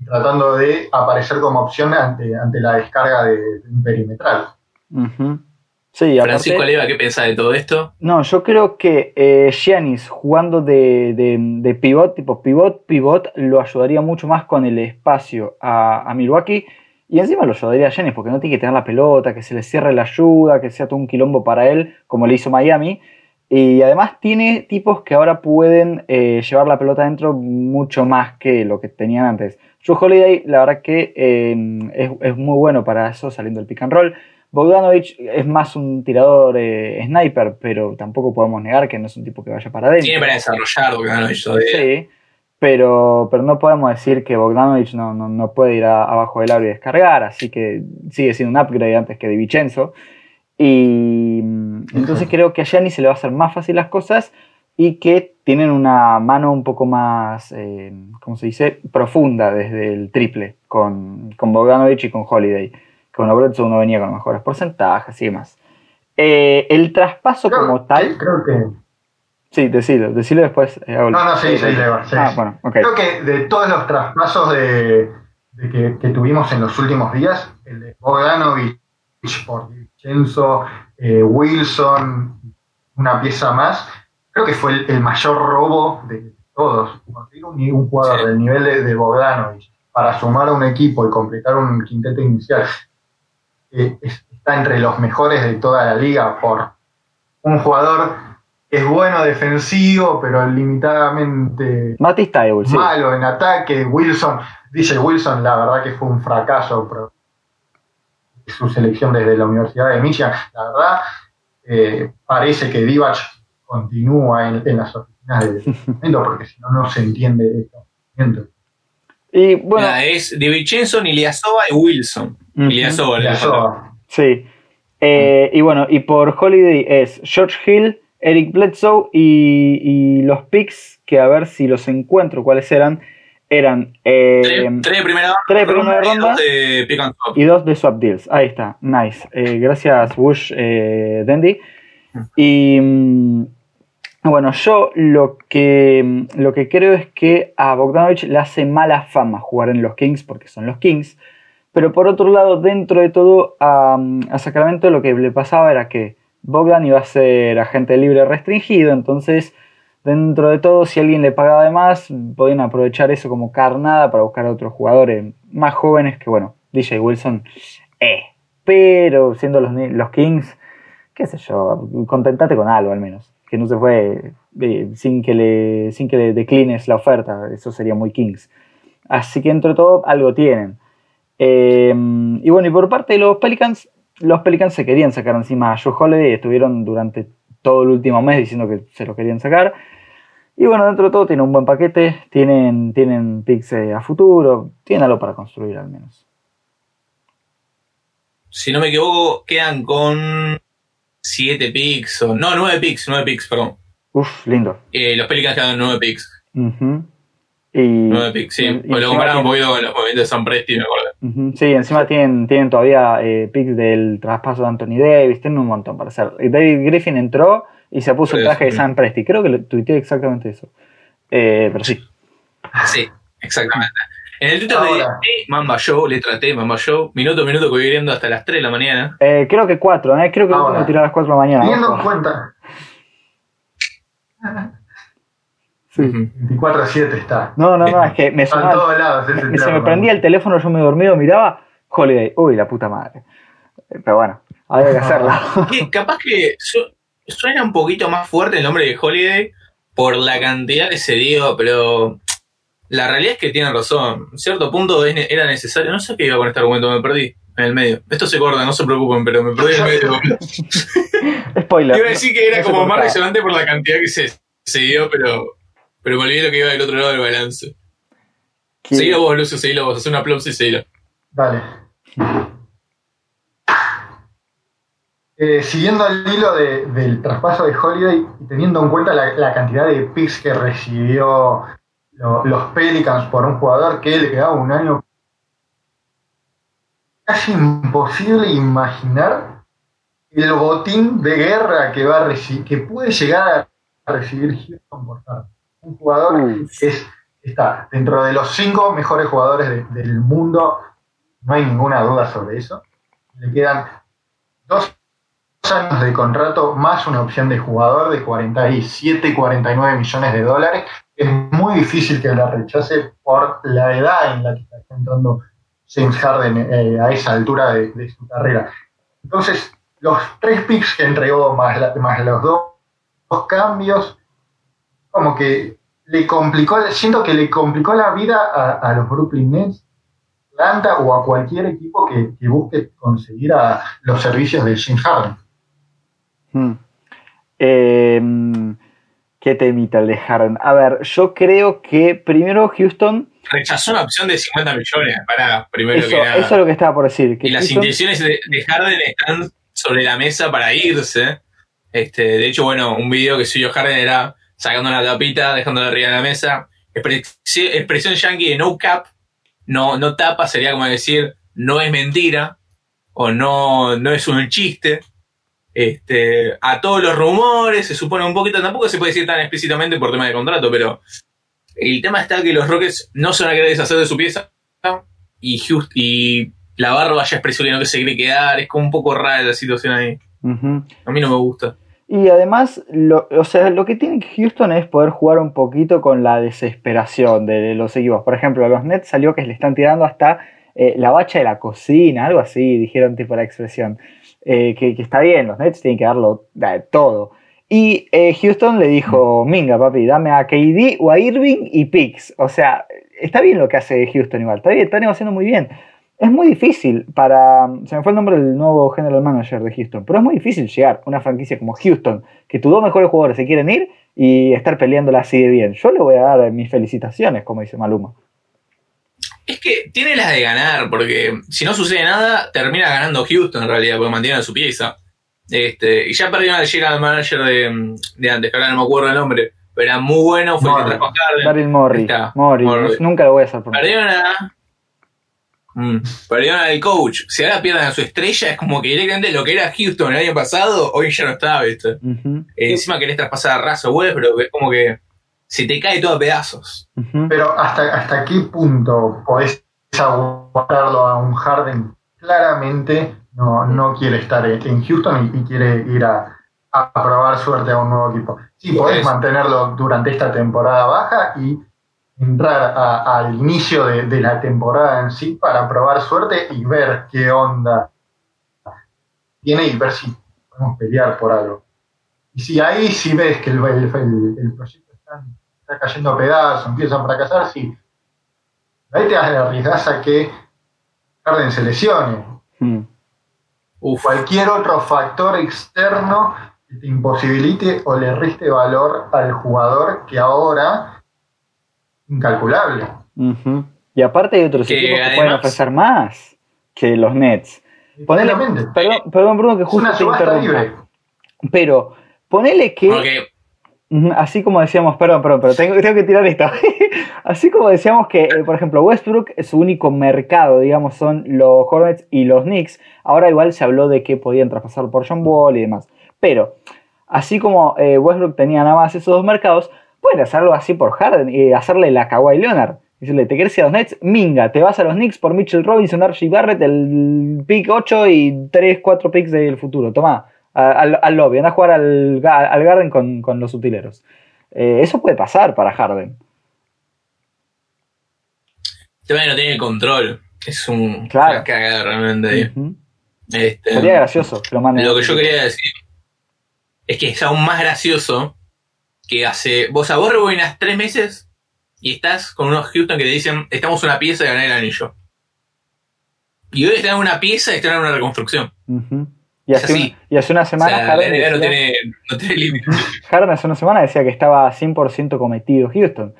[0.03, 4.47] tratando de aparecer como opción ante, ante la descarga de, de un perimetral.
[4.91, 5.39] Ujú.
[5.91, 7.93] Sí, aparte- Francisco Leva, ¿qué pensás de todo esto?
[7.99, 13.59] No, yo creo que eh, Giannis jugando de, de, de pivot, tipo pivot, pivot, lo
[13.59, 16.65] ayudaría mucho más con el espacio a, a Milwaukee.
[17.09, 19.55] Y encima lo ayudaría a Giannis porque no tiene que tener la pelota, que se
[19.55, 23.01] le cierre la ayuda, que sea todo un quilombo para él, como le hizo Miami.
[23.49, 28.63] Y además tiene tipos que ahora pueden eh, llevar la pelota adentro mucho más que
[28.63, 29.57] lo que tenían antes.
[29.83, 31.55] Joe Holiday, la verdad que eh,
[31.95, 34.13] es, es muy bueno para eso, saliendo del pick and roll.
[34.51, 39.23] Bogdanovich es más un tirador eh, sniper, pero tampoco podemos negar que no es un
[39.23, 40.05] tipo que vaya para adentro.
[40.05, 41.67] Tiene para desarrollar Bogdanovich todavía.
[41.71, 42.09] Sí,
[42.59, 46.51] pero, pero no podemos decir que Bogdanovich no, no, no puede ir a- abajo del
[46.51, 49.93] aro y descargar, así que sigue siendo un upgrade antes que de Vincenzo.
[50.57, 53.87] Y mm, entonces creo que a Gianni se le va a hacer más fácil las
[53.87, 54.33] cosas
[54.75, 60.11] y que tienen una mano un poco más, eh, ¿cómo se dice?, profunda desde el
[60.11, 62.71] triple con, con Bogdanovich y con Holiday.
[63.13, 65.57] Con Bledsoe uno venía con mejores porcentajes y demás.
[66.15, 68.17] Eh, el traspaso Creo- como tal...
[68.17, 68.65] Creo que.
[69.51, 70.79] Sí, decilo, decilo después.
[70.85, 72.35] eh, No, no, sí, sí, Leo, sí, Ah, sí.
[72.35, 72.71] bueno, ok.
[72.73, 75.11] Creo que de todos los traspasos de,
[75.53, 78.79] de que, que tuvimos en los últimos días, el de Bogdanovich
[79.47, 80.65] por Vincenzo,
[80.97, 82.39] eh, Wilson,
[82.95, 83.89] una pieza más,
[84.31, 87.01] creo que fue el, el mayor robo de todos.
[87.11, 88.25] Conseguir un, un jugador Sí.
[88.27, 92.65] del nivel de, de Bogdanovich para sumar a un equipo y completar un quinteto inicial
[93.71, 96.69] eh, es- está entre los mejores de toda la liga por
[97.41, 98.15] un jugador
[98.71, 101.95] es bueno defensivo, pero limitadamente
[102.65, 102.75] sí.
[102.75, 103.83] malo en ataque.
[103.85, 104.39] Wilson,
[104.71, 107.11] dice Wilson, la verdad que fue un fracaso pero
[108.47, 110.31] su selección desde la Universidad de Michigan.
[110.53, 110.99] La verdad,
[111.67, 113.17] eh, parece que Divac
[113.65, 117.85] continúa en, en las oficinas del departamento porque si no, no se entiende esto.
[119.31, 122.37] Y bueno, Mira, es de Vincenzo, Iliasova y Wilson.
[122.55, 123.57] Iliasova, Ya falta.
[123.57, 124.45] eso, sí.
[124.99, 131.01] Eh, y bueno, y por Holiday es George Hill, Eric Bledsoe y, y los picks,
[131.05, 132.99] que a ver si los encuentro, cuáles eran,
[133.49, 136.27] eran eh, Tres, tres de primera tres de primera y ronda.
[136.31, 137.03] dos de
[137.35, 138.29] y dos de swap deals.
[138.31, 139.27] Ahí está, nice.
[139.31, 141.59] Eh, gracias, Bush eh, Dandy.
[142.35, 143.45] Y mm,
[144.23, 149.39] bueno, yo lo que, lo que creo es que a Bogdanovich le hace mala fama
[149.39, 151.17] jugar en los Kings porque son los Kings.
[151.71, 153.97] Pero por otro lado, dentro de todo, a,
[154.31, 158.91] a Sacramento lo que le pasaba era que Bogdan iba a ser agente libre restringido,
[158.91, 159.53] entonces
[160.03, 164.23] dentro de todo, si alguien le pagaba de más, podían aprovechar eso como carnada para
[164.23, 167.43] buscar a otros jugadores más jóvenes que, bueno, DJ Wilson,
[167.99, 168.23] eh.
[168.63, 170.57] Pero siendo los, los Kings,
[171.13, 173.33] qué sé yo, contentate con algo al menos.
[173.49, 177.71] Que no se fue eh, sin, que le, sin que le declines la oferta, eso
[177.71, 178.49] sería muy Kings.
[179.07, 180.77] Así que entre todo, algo tienen.
[181.39, 181.93] Eh,
[182.43, 185.77] y bueno, y por parte de los Pelicans, los Pelicans se querían sacar encima a
[185.77, 187.29] Joe Holiday, estuvieron durante
[187.61, 189.73] todo el último mes diciendo que se lo querían sacar.
[190.55, 194.73] Y bueno, dentro de todo tiene un buen paquete, tienen, tienen picks eh, a futuro,
[194.83, 196.27] tienen algo para construir al menos.
[198.49, 200.59] Si no me equivoco, quedan con
[201.21, 203.77] siete picks, o no, nueve picks, nueve picks, perdón.
[204.11, 204.79] Uf, lindo.
[204.91, 206.43] Eh, los Pelicans quedan nueve picks.
[206.53, 207.05] Ujú.
[207.71, 208.65] Y, Nueve picks, sí.
[208.65, 211.51] y- y lo compararon un poquito con los movimientos de San Presti, me acuerdo.
[211.55, 215.95] Sí, encima tienen, tienen todavía eh, picks del traspaso de Anthony Davis, tienen un montón
[215.97, 216.31] para hacer.
[216.39, 218.71] David Griffin entró y se puso el traje de.
[218.71, 219.23] Sam Presti.
[219.23, 220.69] Creo que tuiteé exactamente eso.
[221.29, 221.99] Eh, pero sí.
[222.85, 223.07] Sí,
[223.41, 223.93] exactamente.
[224.39, 224.91] En el Twitter Ahora.
[224.91, 228.29] de T, Mamba Show, letra T, Mamba Show, minuto a minuto que voy viendo hasta
[228.29, 229.17] las 3 de la mañana.
[229.19, 230.31] Eh, creo que cuatro, ¿eh?
[230.33, 231.63] creo que lo tiró a las 4 de la mañana.
[231.65, 232.53] Teniendo en cuenta,
[236.03, 236.07] Sí.
[236.07, 236.29] Ujú.
[236.59, 237.53] 24-7 está.
[237.57, 239.29] No, no, no, es que me sonaba- todos lados.
[239.29, 242.87] ese me- se me prendía el teléfono, yo me dormido, miraba, Holiday, uy, la puta
[242.89, 243.23] madre.
[243.89, 245.29] Pero bueno, había que hacerlo.
[245.71, 246.85] Que capaz que su-
[247.27, 249.51] suena un poquito más fuerte el nombre de Holiday
[249.95, 252.19] por la cantidad que se dio, pero
[252.89, 254.27] la realidad es que tienen razón.
[254.31, 255.91] En cierto punto era necesario.
[255.91, 257.99] No sé qué iba con este argumento, me perdí en el medio.
[258.09, 260.19] Esto se corta, no se preocupen, pero me perdí en el medio.
[261.61, 261.97] Spoiler.
[261.97, 264.31] Iba a decir que era No como más resonante por la cantidad que se,
[264.65, 265.55] se dio, pero,
[266.01, 267.75] pero me olvidé lo que iba del otro lado del balance.
[268.81, 269.97] Que- Seguilo vos, Lucio, seguilo vos.
[269.97, 270.83] Haz un aplauso y seguilo.
[271.31, 271.61] Dale.
[275.37, 279.53] Eh, siguiendo el hilo de- del traspaso de Holiday y teniendo en cuenta la, la
[279.53, 281.63] cantidad de picks que recibió
[282.13, 285.05] lo- los Pelicans por un jugador que le quedaba un año,
[287.23, 289.63] casi imposible imaginar
[290.31, 292.33] el botín de guerra que va a
[292.65, 293.69] que puede llegar
[294.05, 295.21] a recibir Houston por.
[295.81, 296.41] Un jugador
[296.77, 297.07] que es,
[297.41, 300.79] está dentro de los cinco mejores jugadores de- del mundo,
[301.41, 302.81] no hay ninguna duda sobre eso.
[303.35, 303.85] Le quedan
[304.65, 304.93] dos
[305.71, 310.83] años de contrato más una opción de jugador de 47, 49 millones de dólares.
[311.15, 315.41] Es muy difícil que la rechace por la edad en la que está entrando
[315.87, 318.71] James Harden eh, a esa altura de, de su carrera.
[319.23, 322.61] Entonces, los tres picks que entregó más, la- más los dos,
[323.29, 324.17] dos cambios,
[325.09, 329.85] como que le complicó, siento que le complicó la vida a, a los Brooklyn Nets,
[330.53, 335.37] Atlanta o a cualquier equipo que, que busque conseguir a los servicios de James Harden.
[336.51, 336.73] Hmm.
[337.59, 338.21] Eh,
[339.39, 340.57] ¿Qué temita el de Harden?
[340.61, 343.29] A ver, yo creo que primero Houston.
[343.49, 346.35] Rechazó una opción de 50 millones para primero Eso, que nada.
[346.35, 347.37] eso es lo que estaba por decir.
[347.37, 351.39] Que y las intenciones de, de Harden están sobre la mesa para irse.
[351.91, 356.09] Este, de hecho, bueno, un video que subió Harden era sacando una tapita, dejándola arriba
[356.09, 356.69] de la mesa.
[356.93, 359.07] Expresi- Expresión yankee de no cap,
[359.65, 362.57] no, no tapa, sería como decir no es mentira
[363.13, 364.99] o no, no es un chiste.
[365.73, 369.97] Este, a todos los rumores, se supone un poquito, tampoco se puede decir tan explícitamente
[369.99, 371.01] por tema de contrato, pero
[371.75, 374.51] el tema está que los Rockets no se van a querer deshacer de su pieza
[375.39, 378.91] y, Just, y la barba ya expresó que no se quiere quedar, es como un
[378.91, 380.17] poco rara la situación ahí.
[381.05, 381.77] A mí no me gusta.
[382.11, 386.23] Y además, lo, o sea, lo que tiene Houston es poder jugar un poquito con
[386.23, 388.23] la desesperación de, los equipos.
[388.23, 390.39] Por ejemplo, a los Nets salió que le están tirando hasta
[390.73, 393.99] eh, la bacha de la cocina, algo así, dijeron tipo la expresión.
[394.43, 397.33] Eh, que, que está bien, los Nets tienen que darlo eh, todo.
[397.69, 402.33] Y eh, Houston le dijo, minga papi, dame a KD o a Irving y picks.
[402.39, 402.87] O sea,
[403.21, 405.69] está bien lo que hace Houston igual, está bien, está negociando muy bien.
[406.19, 407.67] Es muy difícil para.
[407.85, 410.67] Se me fue el nombre del nuevo general manager de Houston, pero es muy difícil
[410.67, 414.51] llegar a una franquicia como Houston, que tus dos mejores jugadores se quieren ir y
[414.53, 415.73] estar peleándola así de bien.
[415.75, 418.13] Yo le voy a dar mis felicitaciones, como dice Maluma.
[419.45, 423.69] Es que tiene las de ganar, porque si no sucede nada, termina ganando Houston en
[423.69, 424.97] realidad, porque mantiene su pieza.
[425.49, 429.07] Este, y ya perdieron al general manager de, de antes, que ahora no me acuerdo
[429.09, 430.97] el nombre, pero era muy bueno, fue el que Morris.
[430.97, 431.45] trajo a Harden.
[432.35, 432.97] Morey.
[432.99, 434.53] Nunca lo voy a hacer por Perdieron a.
[435.79, 437.21] Mm, perdieron al coach.
[437.29, 440.25] Si ahora pierden a su estrella, es como que directamente lo que era Houston el
[440.25, 441.97] año pasado, hoy ya no está, ¿viste?
[442.01, 444.99] Ujú, Eh, encima querés traspasar a Westbrook, es como que
[445.47, 446.89] se te cae todo a pedazos.
[447.29, 449.63] Pero ¿hasta, hasta qué punto podés
[449.97, 451.95] aguantarlo a un Harden?
[452.17, 456.35] Claramente no, no quiere estar en Houston y, y quiere ir a,
[456.71, 458.37] a probar suerte a un nuevo equipo.
[458.57, 461.57] Sí, podés mantenerlo durante esta temporada baja y
[462.19, 467.07] entrar a- al inicio de, de la temporada en sí para probar suerte y ver
[467.11, 467.89] qué onda
[469.41, 470.13] tiene y ver si
[470.49, 471.63] podemos pelear por algo.
[472.33, 475.23] Y si ahí si ves que el, el- el- el proyecto está,
[475.61, 477.75] está cayendo a pedazos, empieza a fracasar, sí.
[478.91, 480.31] Ahí te arriesgas a que
[481.23, 482.25] Harden se lesione.
[482.59, 482.79] Mm.
[483.81, 486.35] Uf, Cualquier otro factor externo
[486.67, 490.98] que te imposibilite o le reste valor al jugador que ahora
[492.09, 492.85] incalculable.
[493.95, 496.37] Y aparte hay otros Que equipos que pueden ofrecer más
[496.73, 497.61] que los Nets.
[498.05, 498.33] Ponele,
[498.73, 500.71] perdón, perdón, Bruno, que justo te.
[501.51, 501.95] Pero
[502.27, 503.27] ponele que.
[504.15, 506.45] Así como decíamos, perdón, perdón, pero tengo, tengo que tirar esto.
[507.23, 512.05] Así como decíamos que, eh, por ejemplo, Westbrook, su único mercado, digamos, son los Hornets
[512.11, 512.79] y los Knicks.
[513.03, 515.87] Ahora igual se habló de que podían traspasar por John Wall y demás.
[516.19, 516.55] Pero,
[517.07, 520.91] así como eh, Westbrook tenía nada más esos dos mercados, pueden hacer algo así por
[520.91, 522.75] Harden y hacerle la Kawhi Leonard.
[522.99, 525.63] Decirle, te quieres ir a los Nets, minga, te vas a los Knicks por Mitchell
[525.63, 529.93] Robinson, RJ Barrett, el pick 8 y 3, 4 picks del futuro.
[529.93, 534.03] Toma, a- al, al lobby, anda a jugar al, al Garden con, con los utileros.
[534.51, 536.17] Eh, eso puede pasar para Harden.
[539.01, 540.21] Este no tiene control.
[540.45, 541.43] Es un Claro.
[541.45, 542.51] cagada realmente.
[543.31, 544.85] Este, Sería gracioso que lo manden.
[544.85, 545.71] Lo que yo quería decir
[546.87, 548.35] es que es aún más gracioso
[549.09, 549.67] que hace.
[549.71, 551.29] Vos a vos rebobinas tres meses
[551.81, 554.95] y estás con unos Houston que te dicen: Estamos una pieza de ganar el anillo.
[556.51, 558.51] Y hoy están en una pieza y están en una reconstrucción.
[559.45, 559.73] Y hace, así.
[559.95, 561.73] una, y hace una O semana sea, Harden, no tiene,
[562.11, 562.65] no tiene límite.
[563.09, 566.15] Harden hace una semana decía que estaba 100% cometido Houston.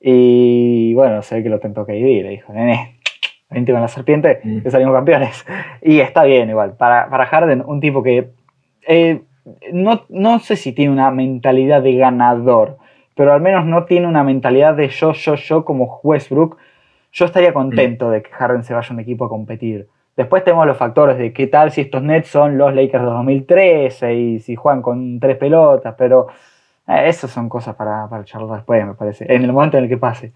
[0.00, 3.00] Y bueno, se ve que lo tentó KD le dijo, nene,
[3.48, 4.60] vente con la serpiente, Mm.
[4.60, 5.44] que salimos campeones.
[5.82, 6.76] Y está bien igual.
[6.76, 8.30] Para, para Harden, un tipo que
[8.86, 9.22] eh,
[9.72, 12.78] no, no sé si tiene una mentalidad de ganador,
[13.14, 16.56] pero al menos no tiene una mentalidad de yo, yo, yo como Westbrook.
[17.12, 19.86] Yo estaría contento de que Harden se vaya a un equipo a competir.
[20.16, 24.14] Después tenemos los factores de qué tal si estos Nets son los Lakers de 2013
[24.14, 26.28] y si juegan con tres pelotas, pero
[26.88, 29.88] eh, esas son cosas para, para charlar después, me parece, en el momento en el
[29.88, 30.32] que pase.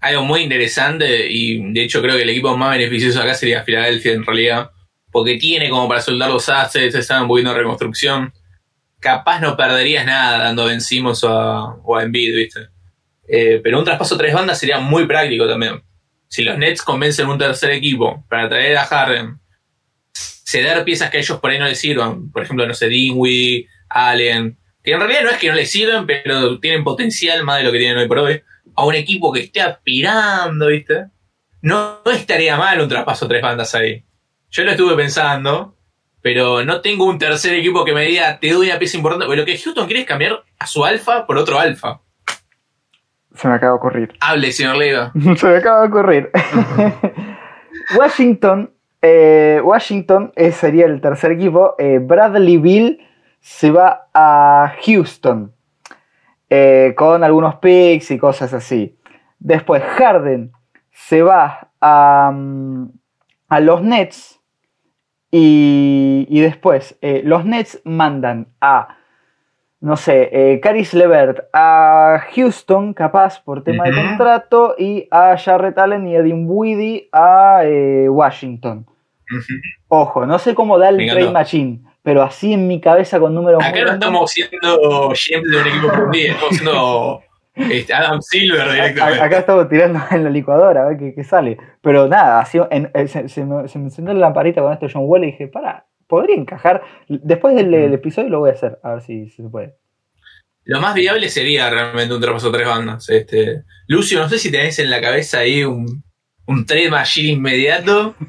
[0.00, 4.12] Algo muy interesante y de hecho creo que el equipo más beneficioso acá sería Filadelfia
[4.12, 4.70] en realidad,
[5.10, 8.32] porque tiene como para soltar los assets, están un poquito en reconstrucción.
[8.98, 12.68] Capaz no perderías nada dando a o a, o a ¿viste?
[13.28, 15.82] Eh, pero un traspaso a tres bandas sería muy práctico también.
[16.28, 19.40] Si los Nets convencen un tercer equipo para traer a Harden,
[20.12, 23.66] ceder piezas que a ellos por ahí no les sirvan, por ejemplo, no sé, Dinwiddie,
[23.88, 27.64] Allen, que en realidad no es que no les sirven, pero tienen potencial más de
[27.64, 28.42] lo que tienen hoy por hoy,
[28.74, 31.06] a un equipo que esté aspirando, ¿viste?
[31.62, 34.04] No, no estaría mal un traspaso a tres bandas ahí.
[34.50, 35.76] Yo lo estuve pensando,
[36.22, 39.40] pero no tengo un tercer equipo que me diga, te doy una pieza importante, porque
[39.40, 42.00] lo que Houston quiere es cambiar a su alfa por otro alfa.
[43.34, 44.12] Se me acaba de ocurrir.
[44.20, 45.12] Hable, señor Leiva.
[45.36, 46.30] Se me acaba de ocurrir.
[47.96, 51.76] Washington, eh, Washington eh, sería el tercer equipo.
[51.78, 53.06] Eh, Bradley Bill
[53.40, 55.52] se va a Houston
[56.50, 58.98] eh, con algunos picks y cosas así.
[59.38, 60.50] Después Harden
[60.92, 62.90] se va a, mm,
[63.48, 64.39] a los Nets
[65.30, 68.96] y, y después eh, los Nets mandan a
[69.80, 75.78] no sé, eh, Caris Levert a Houston, capaz por tema de contrato, y a Jarrett
[75.78, 78.86] Allen y a Dinwiddie a eh, Washington.
[79.88, 83.62] Ojo, no sé cómo da el trade machine, pero así en mi cabeza con números
[83.64, 87.22] Acá no estamos siendo GM de un equipo fundido, estamos siendo
[87.92, 89.20] Adam Silver directamente.
[89.20, 91.58] acá estamos tirando en la licuadora a ver qué, qué sale.
[91.82, 94.86] Pero nada, así, en- eh, se, se me, se me encendió la lamparita con esto
[94.92, 96.82] John Wall y dije, para, podría encajar.
[97.08, 99.74] Después del, del episodio lo voy a hacer, a ver si, si se puede.
[100.64, 103.08] Lo más viable sería realmente un traspaso a tres bandas.
[103.08, 106.04] Este, Lucio, no sé si tenés en la cabeza ahí un,
[106.46, 108.14] un trade machine inmediato.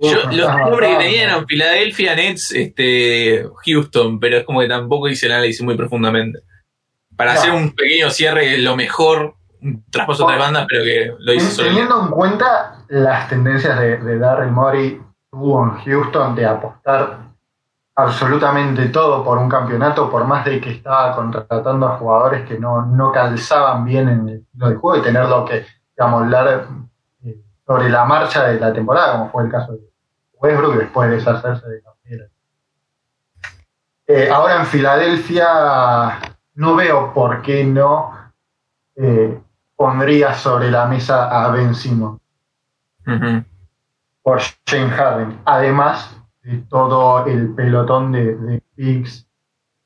[0.00, 5.08] Yo, los nombres que tenían eran Philadelphia, Nets, este, Houston, pero es como que tampoco
[5.08, 6.38] hice el análisis muy profundamente.
[7.18, 7.40] Para No.
[7.40, 11.50] hacer un pequeño cierre, lo mejor, un traspaso a tres bandas, pero que lo hice
[11.50, 11.68] solo.
[11.68, 17.18] Teniendo en cuenta las tendencias de, de Darryl Morey tuvo en Houston de apostar
[17.96, 22.86] absolutamente todo por un campeonato, por más de que estaba contratando a jugadores que no,
[22.86, 25.66] no calzaban bien en el estilo de juego y tenerlo que
[25.98, 26.68] amoldar
[27.24, 27.34] eh,
[27.66, 29.80] sobre la marcha de la temporada, como fue el caso de
[30.34, 32.24] Westbrook después de deshacerse de Campera.
[34.06, 36.20] Eh, ahora en Filadelfia
[36.58, 38.12] no veo por qué no
[38.96, 39.40] eh,
[39.76, 42.20] pondría sobre la mesa a Ben Simmons
[43.06, 43.44] Ujú.
[44.22, 49.24] por Shane Harden, además de todo el pelotón de, de picks,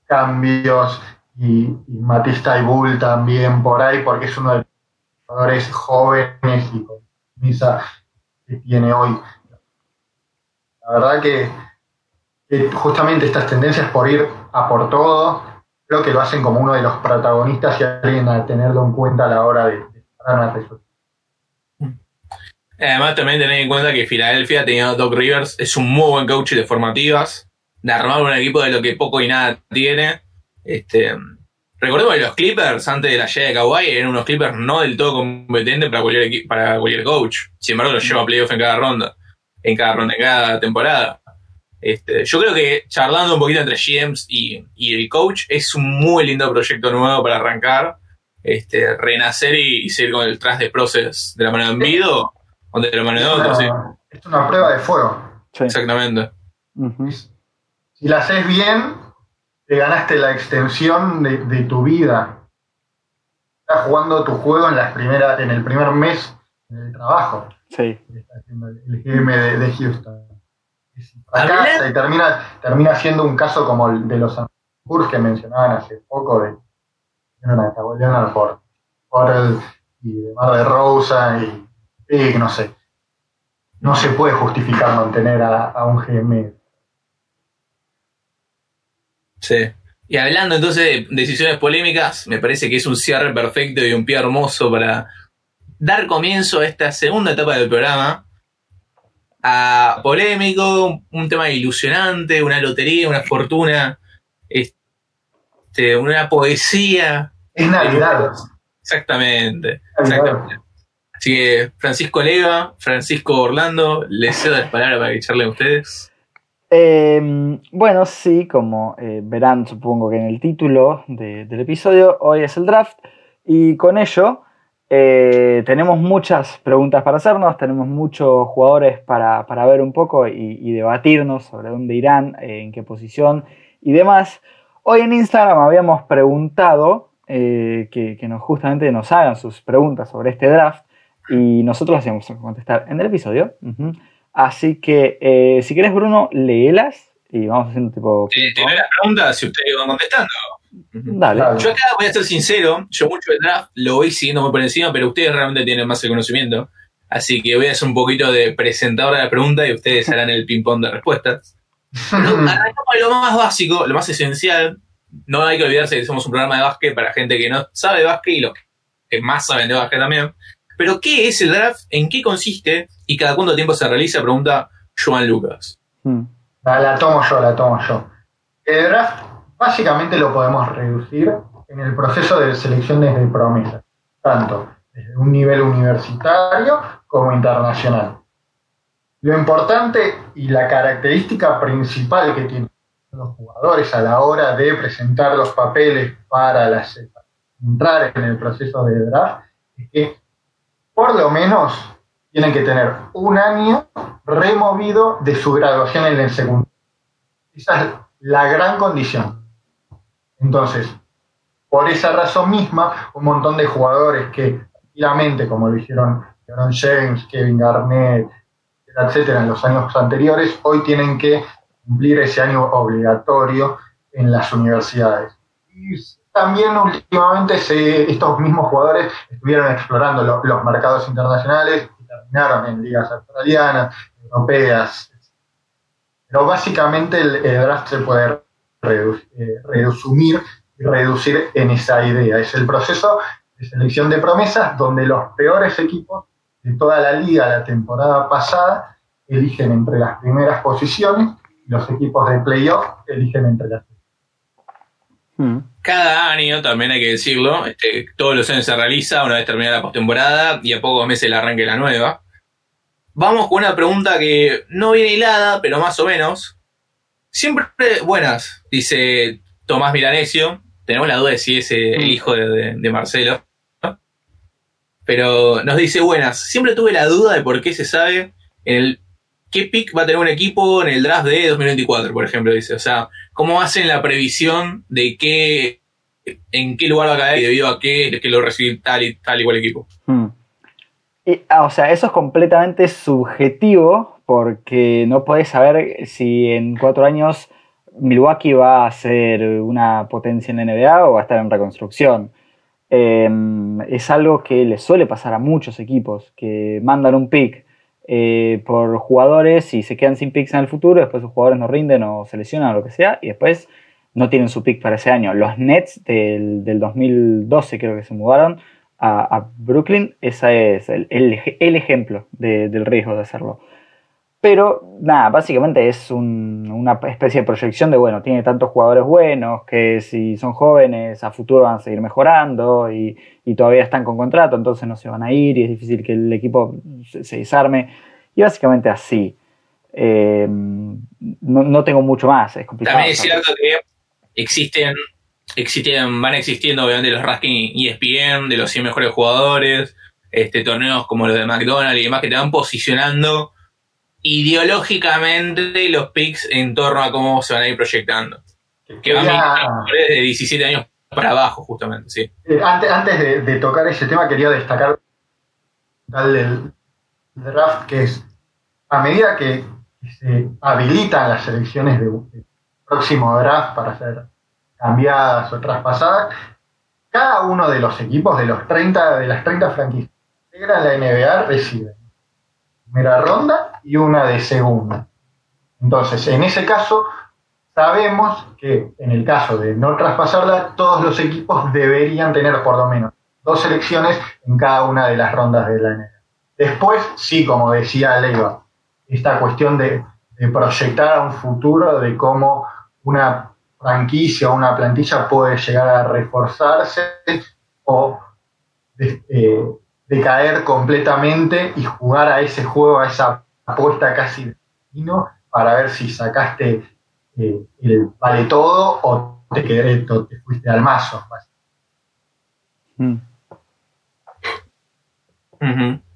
[0.07, 1.01] cambios
[1.37, 4.67] y, y Matista y Bull también por ahí, porque es uno de los
[5.27, 6.97] jugadores jóvenes y con
[7.37, 7.83] misa
[8.47, 9.21] que tiene hoy.
[10.81, 11.51] La verdad que,
[12.49, 15.52] que justamente estas tendencias por ir a por todo,
[15.92, 19.26] creo que lo hacen como uno de los protagonistas y alguien a tenerlo en cuenta
[19.26, 20.81] a la hora de, de dar una resolución.
[22.78, 26.55] Además, también tener en cuenta que Filadelfia, teniendo Doc Rivers, es un muy buen coach
[26.55, 27.46] de formativas,
[27.83, 30.22] de armar un equipo de lo que poco y nada tiene.
[30.64, 31.14] Este,
[31.78, 34.96] recordemos que los Clippers, antes de la llegada de Kawhi, eran unos Clippers no del
[34.96, 37.37] todo competentes para cualquier, para cualquier coach.
[37.59, 39.14] Sin embargo, los lleva a playoff en cada ronda,
[39.62, 41.20] en cada ronda, en cada temporada.
[41.83, 45.99] Este, yo creo que charlando un poquito entre GMs y, y el coach es un
[45.99, 47.97] muy lindo proyecto nuevo para arrancar,
[48.42, 52.33] este, renacer y, y seguir con el tras de process de la mano de Envido
[52.71, 53.66] o de la mano de otro, sí.
[54.11, 55.45] es una prueba de fuego.
[55.53, 55.64] Sí.
[55.64, 56.31] Exactamente.
[56.77, 57.11] Ujú.
[57.11, 58.95] Si la haces bien,
[59.66, 62.49] te ganaste la extensión de, de tu vida.
[63.66, 66.33] Estás jugando tu juego en, las primeras, en el primer mes
[66.68, 67.99] del trabajo Sí.
[68.38, 70.29] haciendo el, el GM de, de Houston.
[71.33, 74.38] Habla- y termina, termina siendo un caso como el de los
[74.85, 76.57] Kurs que mencionaban hace poco de
[77.42, 78.61] Leonard por,
[79.09, 79.59] por el
[80.02, 81.68] y de Mar de Rosa y,
[82.09, 82.74] y, no sé.
[83.81, 86.52] No se puede justificar mantener a, a un GM.
[89.40, 89.72] Sí.
[90.09, 94.05] Y hablando entonces de decisiones polémicas, me parece que es un cierre perfecto y un
[94.05, 95.09] pie hermoso para
[95.78, 98.26] dar comienzo a esta segunda etapa del programa.
[99.42, 103.98] A polémico, un tema ilusionante, una lotería, una fortuna,
[104.48, 107.33] este, una poesía.
[107.52, 108.33] Es Navidad.
[108.81, 110.59] Exactamente, exactamente.
[111.12, 116.11] Así que Francisco Lega, Francisco Orlando, les cedo la palabra para que charlen ustedes.
[116.68, 122.42] Eh, bueno, sí, como eh, verán supongo que en el título de, del episodio, hoy
[122.42, 122.98] es el draft
[123.44, 124.42] y con ello
[124.94, 130.70] eh, tenemos muchas preguntas para hacernos, tenemos muchos jugadores para, para ver un poco y,
[130.70, 133.46] debatirnos sobre dónde irán, en qué posición
[133.81, 134.42] y demás.
[134.83, 140.85] Hoy en Instagram habíamos preguntado eh, que, justamente nos hagan sus preguntas sobre este draft
[141.31, 143.55] y nosotros las íbamos a contestar en el episodio.
[144.35, 148.28] Así que, eh, si querés, Bruno, léelas y vamos haciendo tipo.
[148.31, 150.28] Sí, las preguntas si ustedes van contestando.
[150.93, 151.43] Dale.
[151.59, 154.63] Yo acá voy a ser sincero, yo mucho el draft lo voy siguiendo muy por
[154.63, 156.71] encima, pero ustedes realmente tienen más el conocimiento.
[157.09, 160.31] Así que voy a hacer un poquito de presentador de la pregunta y ustedes harán
[160.31, 161.57] el ping-pong de respuestas.
[162.11, 164.79] Arrancamos lo más básico, lo más esencial.
[165.27, 167.99] No hay que olvidarse que somos un programa de básquet para gente que no sabe
[167.99, 168.53] de básquet y los
[169.11, 170.33] que más saben de básquet también.
[170.79, 171.81] Pero, ¿qué es el draft?
[171.91, 172.89] ¿En qué consiste?
[173.07, 174.23] ¿Y cada cuánto tiempo se realiza?
[174.23, 175.79] Pregunta Joan Lucas.
[176.03, 176.23] Hmm.
[176.65, 178.09] La, la, tomo yo, la tomo yo.
[178.65, 179.32] El draft
[179.62, 181.33] básicamente lo podemos reducir
[181.68, 183.81] en el proceso de selección desde promesa,
[184.20, 188.18] tanto desde un nivel universitario como internacional.
[189.20, 192.68] Lo importante y la característica principal que tienen
[193.12, 196.98] los jugadores a la hora de presentar los papeles para, las,
[197.62, 199.44] entrar en el proceso de draft
[199.77, 200.20] es que
[200.92, 201.72] por lo menos
[202.33, 203.87] tienen que tener un año
[204.25, 206.66] removido de su graduación en el segundo.
[207.55, 209.41] Esa es la gran condición.
[210.42, 210.88] Entonces,
[211.68, 217.24] por esa razón misma, un montón de jugadores que, tranquilamente, como lo hicieron LeBron James,
[217.31, 218.28] Kevin Garnett,
[218.94, 221.42] etcétera, en los años anteriores, hoy tienen que
[221.87, 223.78] cumplir ese año obligatorio
[224.12, 225.33] en las universidades.
[225.68, 225.94] Y
[226.33, 227.55] también últimamente
[228.11, 235.11] estos mismos jugadores estuvieron explorando lo, los mercados internacionales y terminaron en ligas australianas, europeas.
[236.26, 238.41] Pero básicamente el, el draft se puede
[238.83, 240.40] redu eh, resumir
[240.79, 242.38] y reducir en esa idea.
[242.38, 243.21] Es el proceso
[243.57, 246.25] de selección de promesas donde los peores equipos
[246.62, 251.29] de toda la liga la temporada pasada eligen entre las primeras posiciones
[251.66, 253.83] y los equipos de playoff eligen entre las
[255.83, 259.79] cada año, también hay que decirlo, este, todos los años se realiza una vez terminada
[259.79, 262.23] la postemporada y a pocos meses el arranque de la nueva.
[263.14, 266.59] Vamos con una pregunta que no viene hilada, pero más o menos.
[267.33, 267.66] Siempre
[268.05, 270.62] buenas, dice Tomás Milanesio.
[270.85, 273.42] Tenemos la duda de si es el hijo de, de, de Marcelo.
[275.05, 276.38] Pero nos dice buenas.
[276.38, 279.01] Siempre tuve la duda de por qué se sabe en el
[279.51, 282.75] qué pick va a tener un equipo en el draft de 2024, por ejemplo, dice.
[282.75, 285.81] O sea, cómo hacen la previsión de qué,
[286.51, 289.14] en qué lugar va a caer y debido a qué que lo recibe tal y
[289.14, 289.87] tal igual equipo.
[290.07, 290.27] Hmm.
[291.25, 297.05] Y, ah, o sea, eso es completamente subjetivo porque no podés saber si en cuatro
[297.05, 297.51] años
[298.01, 302.31] Milwaukee va a ser una potencia en NBA o va a estar en reconstrucción.
[302.88, 303.29] Eh,
[303.88, 307.66] es algo que le suele pasar a muchos equipos que mandan un pick
[308.09, 311.66] eh, por jugadores y se quedan sin picks en el futuro, después los jugadores no
[311.66, 313.68] rinden o se lesionan o lo que sea, y después
[314.14, 315.35] no tienen su pick para ese año.
[315.35, 318.62] Los Nets del, del 2012 creo que se mudaron
[318.99, 321.07] a, Brooklyn, ese es el,
[321.59, 323.61] ejemplo de, del riesgo de hacerlo.
[324.42, 329.62] Pero nada, básicamente es un, una especie de proyección de, bueno, tiene tantos jugadores buenos
[329.64, 334.16] que si son jóvenes a futuro van a seguir mejorando y, y, todavía están con
[334.16, 336.74] contrato, entonces no se van a ir y es difícil que el equipo
[337.09, 337.95] se, se desarme.
[338.34, 339.36] Y básicamente así.
[339.93, 342.97] Eh, no, tengo mucho más, es complicado.
[342.97, 344.97] También es cierto que existen,
[345.55, 349.95] existen van existiendo obviamente los rankings ESPN de los 100 mejores jugadores,
[350.32, 353.51] este torneos como los de McDonald's y demás que te van posicionando
[354.23, 358.43] ideológicamente los picks en torno a cómo se van a ir proyectando.
[359.03, 362.33] Que van a de 17 años para abajo, justamente, sí.
[362.45, 364.99] Eh, antes antes de, de, tocar ese tema, quería destacar
[366.07, 366.73] del
[367.35, 368.25] draft, que es
[368.89, 369.64] a medida que
[370.18, 372.45] se habilitan las elecciones del de
[372.87, 374.27] próximo draft para ser
[374.77, 376.35] cambiadas o traspasadas,
[377.09, 380.11] cada uno de los equipos de los 30 de las 30 franquicias
[380.51, 381.95] que integran la NBA recibe
[382.85, 385.09] primera ronda y una de segunda.
[385.80, 387.05] Entonces, en ese caso,
[387.74, 392.87] sabemos que en el caso de no traspasarla, todos los equipos deberían tener por lo
[392.87, 393.12] menos
[393.43, 396.11] dos selecciones en cada una de las rondas de la NBA.
[396.57, 398.64] Después, sí, como decía Leiva,
[399.09, 400.05] esta cuestión de,
[400.53, 402.66] proyectar a un futuro de cómo
[403.05, 407.01] una franquicia o una plantilla puede llegar a reforzarse
[407.85, 408.18] o
[408.99, 409.64] eh,
[410.07, 415.91] decaer completamente y jugar a ese juego, a esa apuesta casi de destino para ver
[415.91, 416.85] si sacaste
[417.37, 421.25] eh, el vale todo o te, quedé, te fuiste al mazo.
[422.97, 423.17] Mm.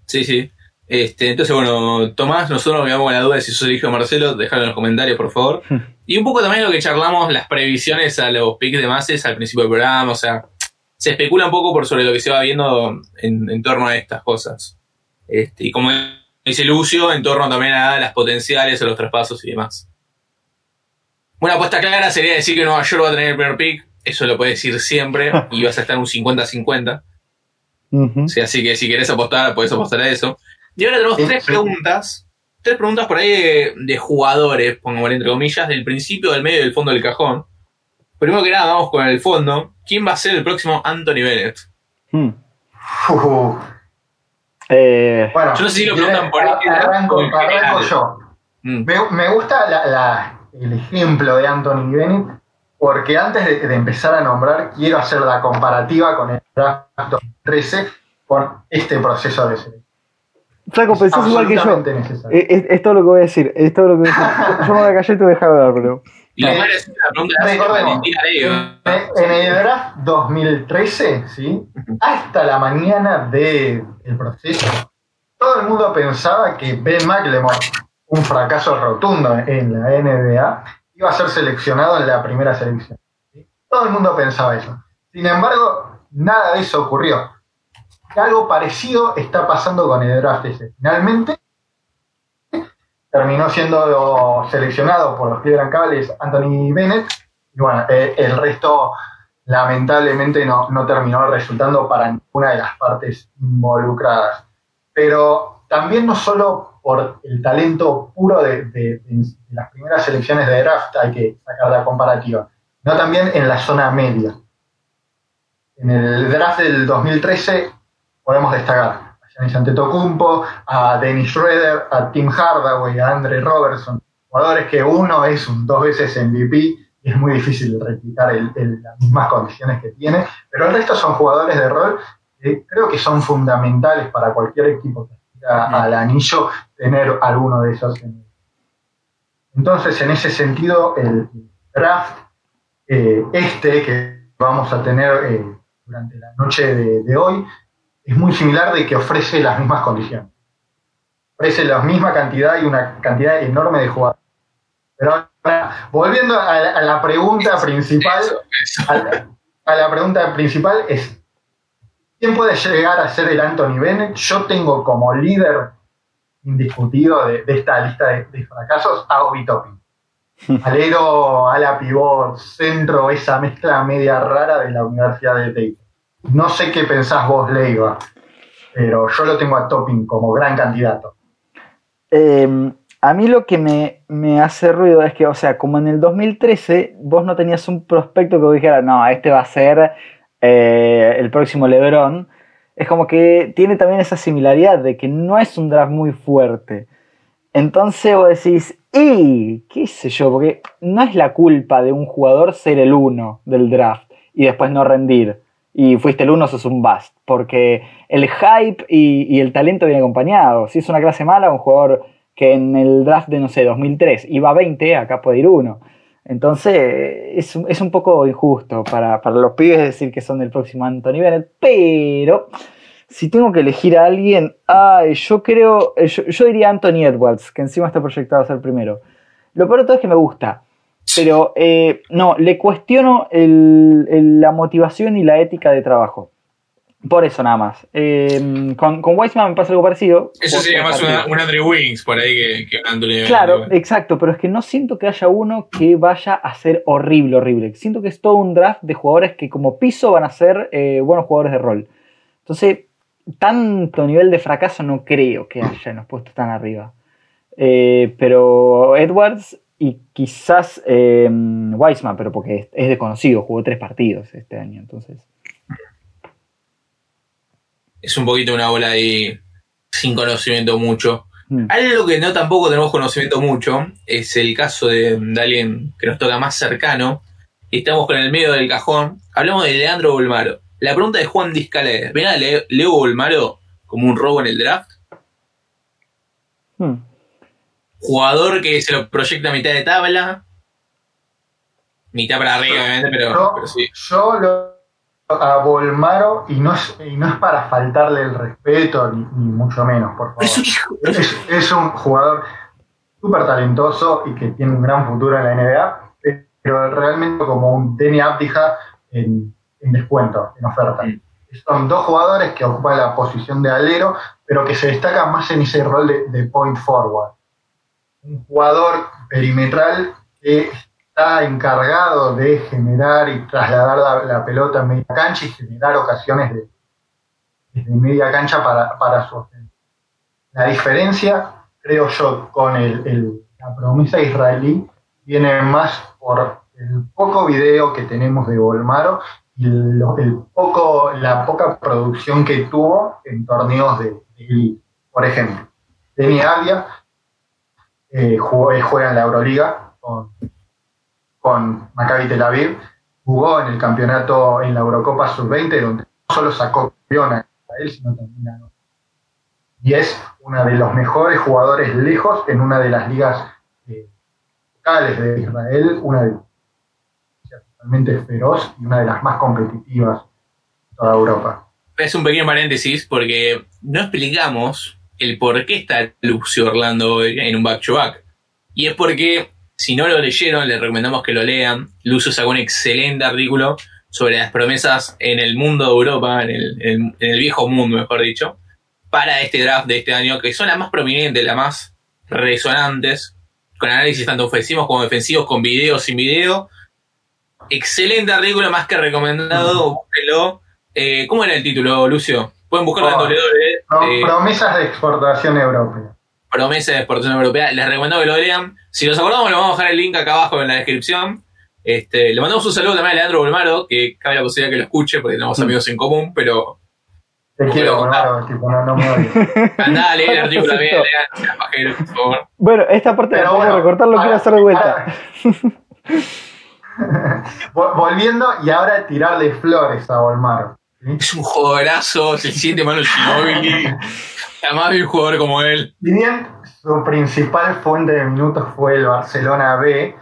[0.07, 0.51] Sí, sí.
[0.89, 3.93] Este, entonces, bueno, Tomás, nosotros nos quedamos con la duda de si sos hijo de
[3.93, 5.63] Marcelo, déjalo en los comentarios, por favor.
[5.69, 5.79] Hmm.
[6.07, 9.37] Y un poco también lo que charlamos, las previsiones a los picks de Mases al
[9.37, 10.47] principio del programa, o sea,
[10.97, 14.23] se especula un poco por sobre lo que se va viendo en, torno a estas
[14.23, 14.79] cosas.
[15.27, 15.91] Este, y como
[16.47, 19.89] dice Lucio, en torno también a las potenciales, a los traspasos y demás.
[21.41, 24.27] Una apuesta clara sería decir que Nueva York va a tener el primer pick, eso
[24.27, 27.03] lo puedes decir siempre, y vas a estar un 50-50.
[28.43, 30.39] así que si querés apostar, puedes apostar a eso.
[30.77, 32.27] Y ahora tenemos tres preguntas.
[32.63, 36.73] Tres preguntas por ahí de, jugadores, pongamos entre comillas, del principio, del medio y del
[36.73, 37.45] fondo del cajón.
[38.19, 39.75] Primero que nada, vamos con el fondo.
[39.85, 41.59] ¿Quién va a ser el próximo Anthony Bennett?
[42.11, 42.31] Hmm.
[44.69, 46.69] Eh, bueno, yo no sé si lo preguntan por ahí.
[46.69, 47.21] Arranco,
[47.83, 48.19] yo.
[48.63, 48.85] Hmm.
[48.85, 49.65] Me, gusta
[50.53, 52.27] el ejemplo de Anthony Bennett
[52.79, 57.89] porque antes de, de, empezar a nombrar, quiero hacer la comparativa con el draft 2013
[58.27, 59.87] con este proceso de selección.
[60.73, 61.83] Flaco, pensás igual que yo.
[62.31, 63.53] Es, es, todo lo que voy a decir.
[63.55, 64.57] Es todo lo que voy a decir.
[64.67, 66.03] yo me voy a callar y te voy a dejar hablar, pero.
[66.37, 71.63] Y lo es una pregunta de En el draft 2013, ¿sí?
[72.01, 73.85] Hasta la mañana del
[74.17, 74.67] proceso,
[75.39, 77.57] todo el mundo pensaba que Ben McLemore,
[78.07, 80.65] un fracaso rotundo en la NBA,
[80.95, 82.99] iba a ser seleccionado en la primera selección.
[83.69, 84.79] Todo el mundo pensaba eso.
[85.13, 87.37] Sin embargo, nada de eso ocurrió
[88.21, 90.73] algo parecido está pasando con el draft ese.
[90.77, 91.39] Finalmente,
[93.17, 97.07] terminó siendo seleccionado por los Cleveland Cavaliers Anthony Bennett,
[97.55, 98.93] y bueno, eh, el resto
[99.47, 104.45] lamentablemente no, terminó resultando para ninguna de las partes involucradas.
[104.93, 109.01] Pero también no solo por el talento puro de,
[109.51, 112.49] las primeras selecciones de draft hay que sacar la comparativa,
[112.83, 114.35] sino también en la zona media.
[115.77, 117.73] En el draft del 2013
[118.23, 119.06] podemos destacar
[119.37, 125.47] Giannis Antetokounmpo, a Dennis Schroeder, a Tim Hardaway, a Andre Robertson, jugadores que uno es
[125.47, 130.69] un dos veces MVP y es muy difícil replicar las mismas condiciones que tiene, pero
[130.69, 131.99] el resto son jugadores de rol
[132.39, 137.73] que creo que son fundamentales para cualquier equipo que aspira al anillo tener alguno de
[137.73, 138.01] esos.
[139.55, 141.29] Entonces, en ese sentido, el
[141.75, 142.19] draft
[142.89, 147.47] eh, este que vamos a tener eh, durante la noche de hoy
[148.07, 150.31] es muy similar de que ofrece las mismas condiciones.
[151.37, 154.23] Ofrece la misma cantidad y una cantidad enorme de jugadores.
[154.97, 158.23] Pero ahora, volviendo a la, pregunta principal,
[158.89, 161.21] A, la, pregunta principal es,
[162.21, 164.15] ¿quién puede llegar a ser el Anthony Bennett?
[164.15, 165.71] Yo tengo como líder
[166.45, 169.83] indiscutido de, esta lista de, fracasos a Obi Toppin.
[170.63, 175.86] Alero, ala pivot, centro, esa mezcla media rara de la Universidad de Tate.
[176.33, 177.99] No sé qué pensás vos, Leiva,
[178.75, 181.15] pero yo lo tengo a Topping como gran candidato.
[182.11, 186.01] Em, a mí lo que me, hace ruido es que, o sea, como en el
[186.01, 189.93] 2013 vos no tenías un prospecto que vos dijeras, no, este va a ser
[190.41, 192.29] eh, el próximo Lebron,
[192.75, 196.89] es como que tiene también esa similaridad de que no es un draft muy fuerte.
[197.53, 202.53] Entonces vos decís, y qué sé yo, porque no es la culpa de un jugador
[202.53, 205.46] ser el uno del draft y después no rendir
[205.79, 207.15] y fuiste el uno, sos un bust.
[207.27, 210.69] Porque el hype y, el talento viene acompañado.
[210.69, 214.27] Si es una clase mala, un jugador que en el draft de, no sé, 2003
[214.31, 215.81] iba a 20, acá puede ir uno.
[216.25, 221.21] Entonces es, es un poco injusto para, los pibes decir que son el próximo Anthony
[221.21, 222.49] Bennett, pero
[223.07, 224.57] si tengo que elegir a alguien,
[225.13, 229.03] yo creo, yo, diría Anthony Edwards, que encima está proyectado a ser primero.
[229.53, 230.63] Lo peor de todo es que me gusta,
[231.17, 236.31] pero eh, no, le cuestiono la motivación y la ética de trabajo.
[237.09, 237.87] Por eso nada más.
[237.93, 240.33] Eh, con, con Weissman me pasa algo parecido.
[240.41, 243.25] Eso sería más una, un Andrew Wings por ahí que, que.
[243.27, 247.37] Claro, exacto, pero es que no siento que haya uno que vaya a ser horrible,
[247.37, 247.75] horrible.
[247.75, 251.01] Siento que es todo un draft de jugadores que como piso van a ser eh,
[251.01, 251.89] buenos jugadores de rol.
[252.41, 252.79] Entonces,
[253.39, 256.93] tanto nivel de fracaso no creo que haya en los puestos tan arriba.
[257.57, 264.59] Eh, pero Edwards y quizás eh, Weissman, pero porque es desconocido, jugó tres partidos este
[264.59, 265.19] año, entonces
[268.07, 269.39] es un poquito una bola ahí
[269.91, 271.27] sin conocimiento mucho.
[271.49, 271.67] Mm.
[271.69, 276.39] Algo que no tampoco tenemos conocimiento mucho es el caso de, alguien que nos toca
[276.39, 277.23] más cercano.
[277.69, 279.21] Y estamos con el medio del cajón.
[279.35, 280.61] Hablamos de Leandro Bolmaro.
[280.79, 282.13] La pregunta de Juan Discalé.
[282.13, 284.91] ¿Ven a Leo Bolmaro como un robo en el draft?
[286.79, 286.95] Hmm.
[288.07, 290.45] Jugador que se lo proyecta a mitad de tabla.
[292.13, 293.91] Mitad para arriba, obviamente, pero, pero sí.
[294.09, 294.77] Yo lo
[295.29, 300.17] a Volmaro y no es, y no es para faltarle el respeto, ni, mucho menos,
[300.17, 300.45] por favor.
[300.45, 302.45] Es, un jugador
[303.21, 307.97] súper talentoso y que tiene un gran futuro en la NBA, pero realmente como un
[307.97, 308.79] Denny Abdija
[309.11, 311.05] en, descuento, en oferta.
[311.67, 315.63] Son dos jugadores que ocupan la posición de alero, pero que se destacan más en
[315.63, 317.36] ese rol de, de point forward.
[318.27, 320.71] Un jugador perimetral que
[321.09, 326.69] está encargado de generar y trasladar la, pelota en media cancha y generar ocasiones de,
[327.87, 329.73] media cancha para, para su ofensa.
[330.53, 331.53] La diferencia,
[331.83, 334.89] creo yo, con el, la promesa israelí
[335.25, 339.21] viene más por el poco video que tenemos de Volmaro
[339.57, 340.03] y el,
[340.53, 344.77] poco, la poca producción que tuvo en torneos de, de
[345.11, 345.67] Por ejemplo,
[348.19, 350.31] eh, juega en la Euroliga con,
[351.39, 352.79] con Maccabi Tel Aviv,
[353.27, 357.91] jugó en el campeonato en la Eurocopa Sub-20, donde no solo sacó campeón a Israel,
[357.91, 358.73] sino también ganó.
[359.83, 363.53] Y es uno de los mejores jugadores lejos en una de las ligas
[363.87, 364.09] eh,
[364.77, 366.37] locales de Israel, una de
[367.77, 371.69] totalmente feroz y una de las más competitivas de toda Europa.
[371.99, 377.63] Es un pequeño paréntesis porque no explicamos el por qué está Lucio Orlando en un
[377.63, 378.23] back-to-back.
[378.75, 381.89] Y es porque si no lo leyeron, les recomendamos que lo lean.
[382.03, 383.77] Lucio sacó un excelente artículo
[384.09, 388.59] sobre las promesas en el mundo de Europa, en el, viejo mundo, mejor dicho,
[389.11, 391.95] para este draft de este año, que son las más prominentes, las más
[392.27, 393.37] resonantes,
[393.79, 396.71] con análisis tanto ofensivos como defensivos, con video, sin video.
[397.69, 400.63] Excelente artículo, más que recomendado, búsquenlo.
[400.95, 402.55] Eh, ¿Cómo era el título, Lucio?
[402.69, 403.39] Pueden buscarlo en W.
[403.39, 406.17] Eh, promesas de exportación europea
[406.57, 407.73] promesa de exportación europea.
[407.73, 408.77] Les recomiendo que lo lean.
[408.91, 411.45] Si nos acordamos, le vamos a dejar el link acá abajo en la descripción.
[411.85, 414.85] Este, le mandamos un saludo también a Leandro Bolmaro, que cabe la posibilidad que lo
[414.85, 416.81] escuche porque tenemos amigos en común, pero.
[417.57, 419.05] Te quiero, Bolmaro, tipo, no, no me
[419.79, 422.49] Andá a leer el artículo también, lean, por favor.
[422.59, 425.07] Bueno, esta parte la vamos a recortar, lo quiero hacer de vuelta.
[427.73, 430.77] Volviendo y ahora tirarle flores a Bolmaro.
[431.21, 433.97] Es un jugadorazo, se siente Manu Ginobili.
[434.63, 435.95] Además de un jugador como él.
[436.01, 436.49] Bien,
[436.83, 440.17] su principal fuente de minutos fue el Barcelona B.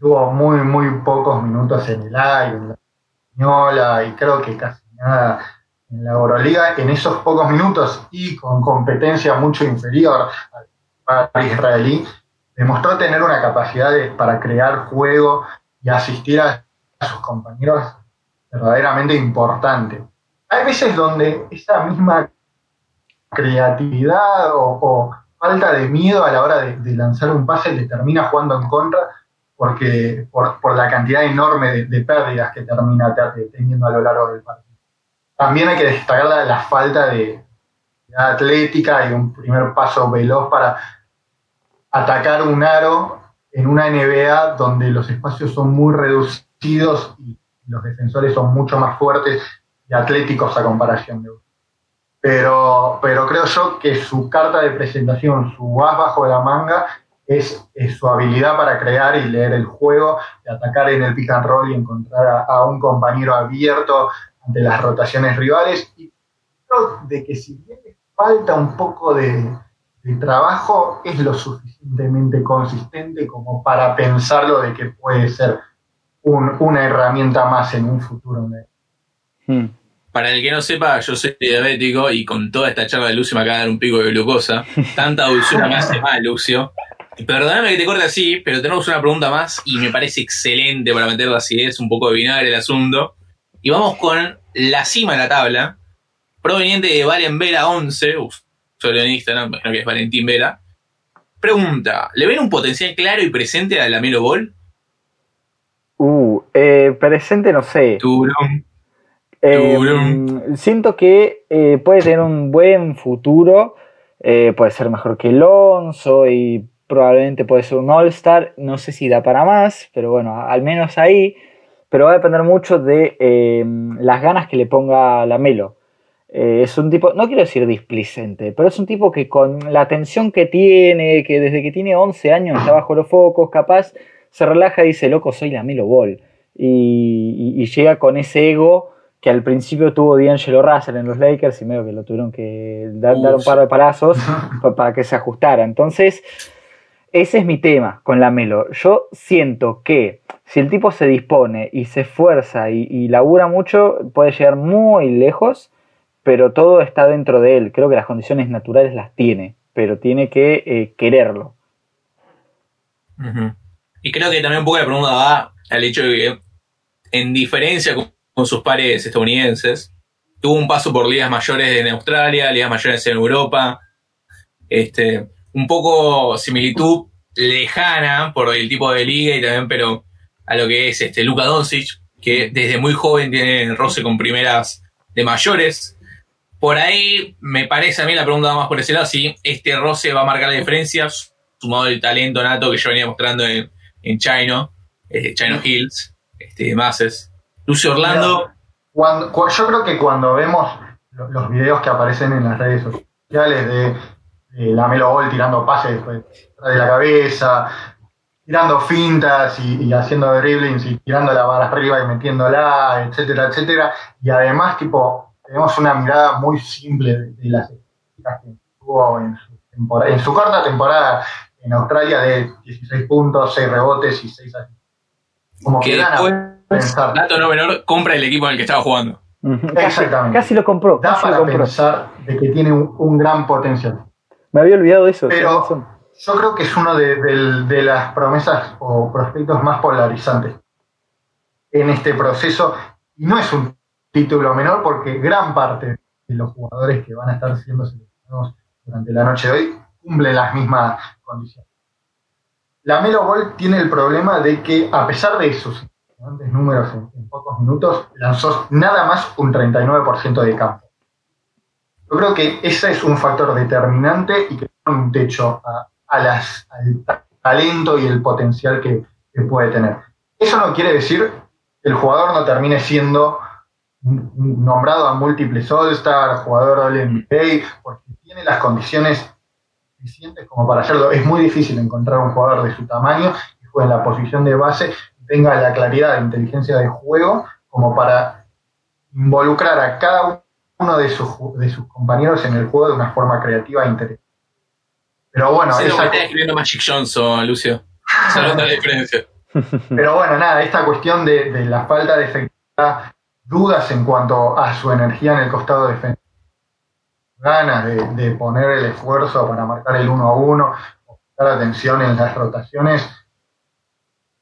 [0.00, 2.76] Tuvo muy, muy pocos minutos en el A y en la
[3.30, 5.40] española y creo que casi nada
[5.90, 6.74] en la Euroliga.
[6.76, 10.28] En esos pocos minutos y con competencia mucho inferior
[11.06, 12.04] al israelí,
[12.56, 15.46] demostró tener una capacidad para crear juego
[15.80, 16.64] y asistir a
[17.00, 17.94] sus compañeros
[18.50, 20.02] verdaderamente importante.
[20.48, 22.30] Hay veces donde esa misma
[23.30, 28.60] creatividad o, falta de miedo a la hora de, lanzar un pase le termina jugando
[28.60, 29.00] en contra
[29.54, 33.14] porque por, la cantidad enorme de, pérdidas que termina
[33.52, 34.76] teniendo a lo largo del partido.
[35.36, 37.44] También hay que destacar la, falta de,
[38.16, 40.78] atlética y un primer paso veloz para
[41.90, 43.20] atacar un aro
[43.50, 48.98] en una NBA donde los espacios son muy reducidos y los defensores son mucho más
[48.98, 49.42] fuertes
[49.88, 51.30] y atléticos a comparación de
[52.20, 56.86] pero, pero creo yo que su carta de presentación, su as bajo de la manga,
[57.26, 61.46] es, su habilidad para crear y leer el juego, de atacar en el pick and
[61.46, 64.08] roll y encontrar a, un compañero abierto
[64.44, 65.92] ante las rotaciones rivales.
[65.96, 66.12] Y
[66.66, 67.78] creo de que si bien
[68.14, 69.58] falta un poco de,
[70.20, 75.60] trabajo, es lo suficientemente consistente como para pensarlo de que puede ser
[76.22, 78.48] una herramienta más en un futuro.
[79.46, 79.66] Hmm.
[80.12, 83.36] Para el que no sepa, yo soy diabético y con toda esta charla de Lucio
[83.36, 84.64] me acaba de dar un pico de glucosa.
[84.94, 86.72] Tanta dulzura me hace mal, Lucio.
[87.26, 91.06] Perdóname que te corte así, pero tenemos una pregunta más y me parece excelente para
[91.06, 93.16] meter la acidez, un poco de vinagre el asunto.
[93.62, 95.78] Y vamos con la cima de la tabla,
[96.40, 98.14] proveniente de Valen Vera 11,
[98.78, 100.60] solo en Instagram, imagino que es Valentín Vera.
[101.40, 104.54] Pregunta, ¿le ven un potencial claro y presente a la Melo Ball?
[105.98, 107.98] Uh, eh, presente no sé.
[108.00, 108.64] Turón.
[109.42, 113.76] Eh, siento que eh, puede tener un buen futuro,
[114.20, 119.08] eh, puede ser mejor que Alonso y probablemente puede ser un All-Star, no sé si
[119.08, 121.36] da para más, pero bueno, al menos ahí,
[121.88, 123.16] pero va a depender mucho de
[124.00, 125.76] las ganas que le ponga la Melo.
[126.28, 130.32] es un tipo, no quiero decir displicente, pero es un tipo que con la atención
[130.32, 133.92] que tiene, que desde que tiene 11 años está bajo los focos, capaz
[134.30, 136.20] se relaja y dice, loco, soy la Melo Ball.
[136.54, 138.95] y llega con ese ego
[139.26, 142.88] que al principio tuvo D'Angelo Russell en los Lakers y medio que lo tuvieron que
[142.92, 144.16] dar, un par de palazos
[144.76, 145.64] para que se ajustara.
[145.64, 146.22] Entonces,
[147.10, 148.70] ese es mi tema con la Melo.
[148.70, 154.30] Yo siento que si el tipo se dispone y se esfuerza y, labura mucho, puede
[154.30, 155.72] llegar muy lejos,
[156.22, 157.72] pero todo está dentro de él.
[157.72, 161.56] Creo que las condiciones naturales las tiene, pero tiene que eh, quererlo.
[164.02, 166.38] Y creo que también un poco la pregunta va al hecho de que,
[167.10, 169.94] en diferencia con con sus pares estadounidenses.
[170.42, 173.80] Tuvo un paso por ligas mayores en Australia, ligas mayores en Europa.
[174.68, 180.04] Este, un poco similitud lejana por el tipo de liga y también, pero
[180.44, 181.88] a lo que es este Luka Doncic,
[182.20, 184.82] que desde muy joven tiene roce con primeras
[185.14, 185.96] de mayores.
[186.60, 190.12] Por ahí me parece a mí la pregunta más por ese lado, si este roce
[190.12, 191.08] va a marcar la diferencia,
[191.58, 193.70] sumado el talento nato que yo venía mostrando en,
[194.02, 194.74] en Chino,
[195.08, 197.30] eh, Chino Hills, este, Masses.
[197.66, 198.50] Lucio Orlando.
[198.92, 200.78] Cuando, yo creo que cuando vemos
[201.10, 206.24] los videos que aparecen en las redes sociales de, la Melo Ball tirando pases de
[206.58, 207.68] la cabeza,
[208.44, 213.92] tirando fintas y, haciendo dribblings y tirando la barra arriba y metiéndola, etcétera, etcétera.
[214.22, 220.02] Y además, tipo, tenemos una mirada muy simple de, las estadísticas que tuvo en su,
[220.06, 221.22] en su corta temporada
[221.60, 224.70] en Australia de 16 puntos, 6 rebotes y 6 asistencias.
[225.62, 229.20] Como que, que Dato no menor, compra el equipo en el que estaba jugando.
[229.76, 230.38] Exactamente.
[230.38, 230.98] Casi lo compró.
[231.02, 234.04] Da para pensar de que tiene un, gran potencial.
[234.52, 235.28] Me había olvidado de eso.
[235.28, 235.68] Pero
[236.18, 240.56] yo creo que es uno de, las promesas o prospectos más polarizantes
[241.70, 242.74] en este proceso.
[243.16, 243.76] Y no es un
[244.10, 248.54] título menor porque gran parte de los jugadores que van a estar siendo seleccionados
[248.84, 251.70] durante la noche de hoy cumplen las mismas condiciones.
[252.82, 255.48] La Melo Ball tiene el problema de que, a pesar de
[256.18, 260.86] eso, números en, pocos minutos, lanzó nada más un 39% de campo.
[262.10, 265.60] Yo creo que ese es un factor determinante y que pone un techo
[266.08, 267.04] a, las, al
[267.42, 269.04] talento y el potencial que,
[269.50, 269.98] puede tener.
[270.38, 271.30] Eso no quiere decir
[271.82, 273.38] que el jugador no termine siendo
[274.00, 279.30] nombrado a múltiples All-Star, jugador del NBA, porque tiene las condiciones
[279.98, 281.10] suficientes como para hacerlo.
[281.10, 284.54] Es muy difícil encontrar un jugador de su tamaño que juegue en la posición de
[284.54, 284.94] base
[285.26, 288.46] tenga la claridad de inteligencia de juego como para
[289.14, 290.42] involucrar a cada
[290.78, 294.22] uno de sus, de sus compañeros en el juego de una forma creativa e interesante.
[295.30, 296.06] Pero bueno, sí, esa...
[296.06, 297.82] está escribiendo Magic Johnson, Lucio.
[298.34, 299.26] la diferencia.
[299.88, 303.12] Pero bueno, nada, esta cuestión de, la falta de efectividad,
[303.44, 306.22] dudas en cuanto a su energía en el costado defensivo,
[307.38, 307.84] ganas
[308.16, 310.74] de, poner el esfuerzo para marcar el uno a uno,
[311.06, 313.06] prestar atención en las rotaciones,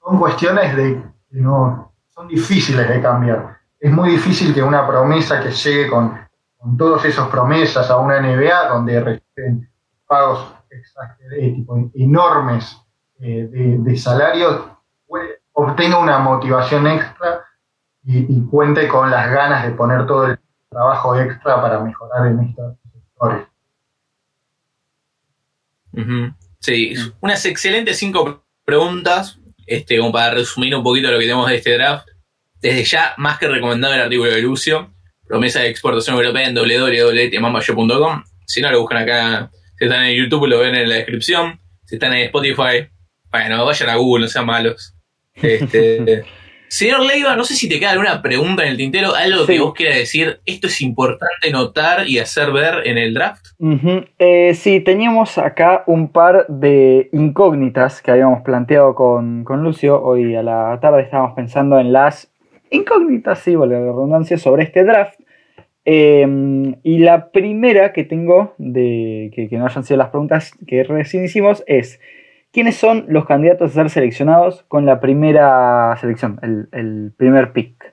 [0.04, 3.58] son cuestiones de que no son difíciles de cambiar.
[3.80, 6.18] Es muy difícil que una promesa que llegue con,
[6.58, 9.70] con todas esas promesas a una NBA donde reciben
[10.06, 10.54] pagos
[11.38, 12.76] eh, enormes
[13.20, 14.66] eh, de, salarios,
[15.52, 17.44] obtenga una motivación extra
[18.04, 20.38] y, cuente con las ganas de poner todo el
[20.68, 23.46] trabajo extra para mejorar en estos sectores.
[26.58, 31.56] Sí, unas excelentes cinco preguntas este, como para resumir un poquito lo que tenemos de
[31.56, 32.08] este draft,
[32.60, 34.94] desde ya más que recomendado el artículo de Lucio,
[35.26, 38.24] promesa de exportación europea en www.mamayo.com.
[38.46, 41.96] Si no lo buscan acá, si están en YouTube lo ven en la descripción, si
[41.96, 42.88] están en Spotify,
[43.30, 44.94] bueno, vayan a Google, no sean malos.
[45.34, 46.24] Este,
[46.68, 49.74] Señor Leiva, no sé si te queda alguna pregunta en el tintero, algo que vos
[49.74, 53.46] quieras decir, esto es importante notar y hacer ver en el draft.
[54.18, 60.02] Eh, sí, teníamos acá un par de incógnitas que habíamos planteado con, Lucio.
[60.02, 62.32] Hoy a la tarde estábamos pensando en las
[62.70, 65.20] incógnitas, sí, vale la redundancia, sobre este draft.
[65.84, 70.82] Em, y la primera que tengo, de que, que no hayan sido las preguntas que
[70.82, 72.00] recién hicimos, es
[72.54, 77.92] ¿Quiénes son los candidatos a ser seleccionados con la primera selección, el, primer pick?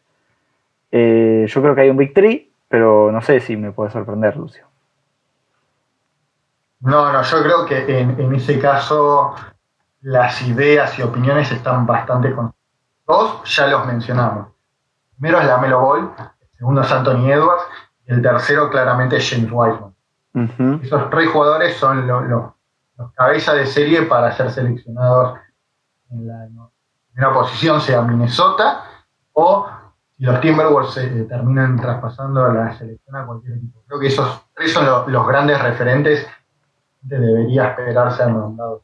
[0.91, 2.14] Eh, yo creo que hay un Big
[2.68, 4.68] pero no sé si me puede sorprender, Lucio.
[6.82, 9.34] No, no, yo creo que en, en ese caso
[10.01, 12.53] las ideas y opiniones están bastante con
[13.07, 14.49] Dos ya los mencionamos.
[15.20, 17.64] Primero es la Melo Ball, el segundo es Anthony Edwards
[18.05, 20.82] y el tercero claramente es James Wiseman.
[20.84, 22.53] Esos tres jugadores son los
[23.14, 25.39] cabezas de serie para ser seleccionados
[26.12, 26.47] en la
[27.14, 28.84] primera posición, sea Minnesota
[29.34, 29.68] o
[30.18, 33.82] si los Timberwolves se terminan traspasando a la selección a cualquier equipo.
[33.88, 36.28] Creo que esos tres son los grandes referentes
[37.10, 38.82] que debería esperar ser nombrados.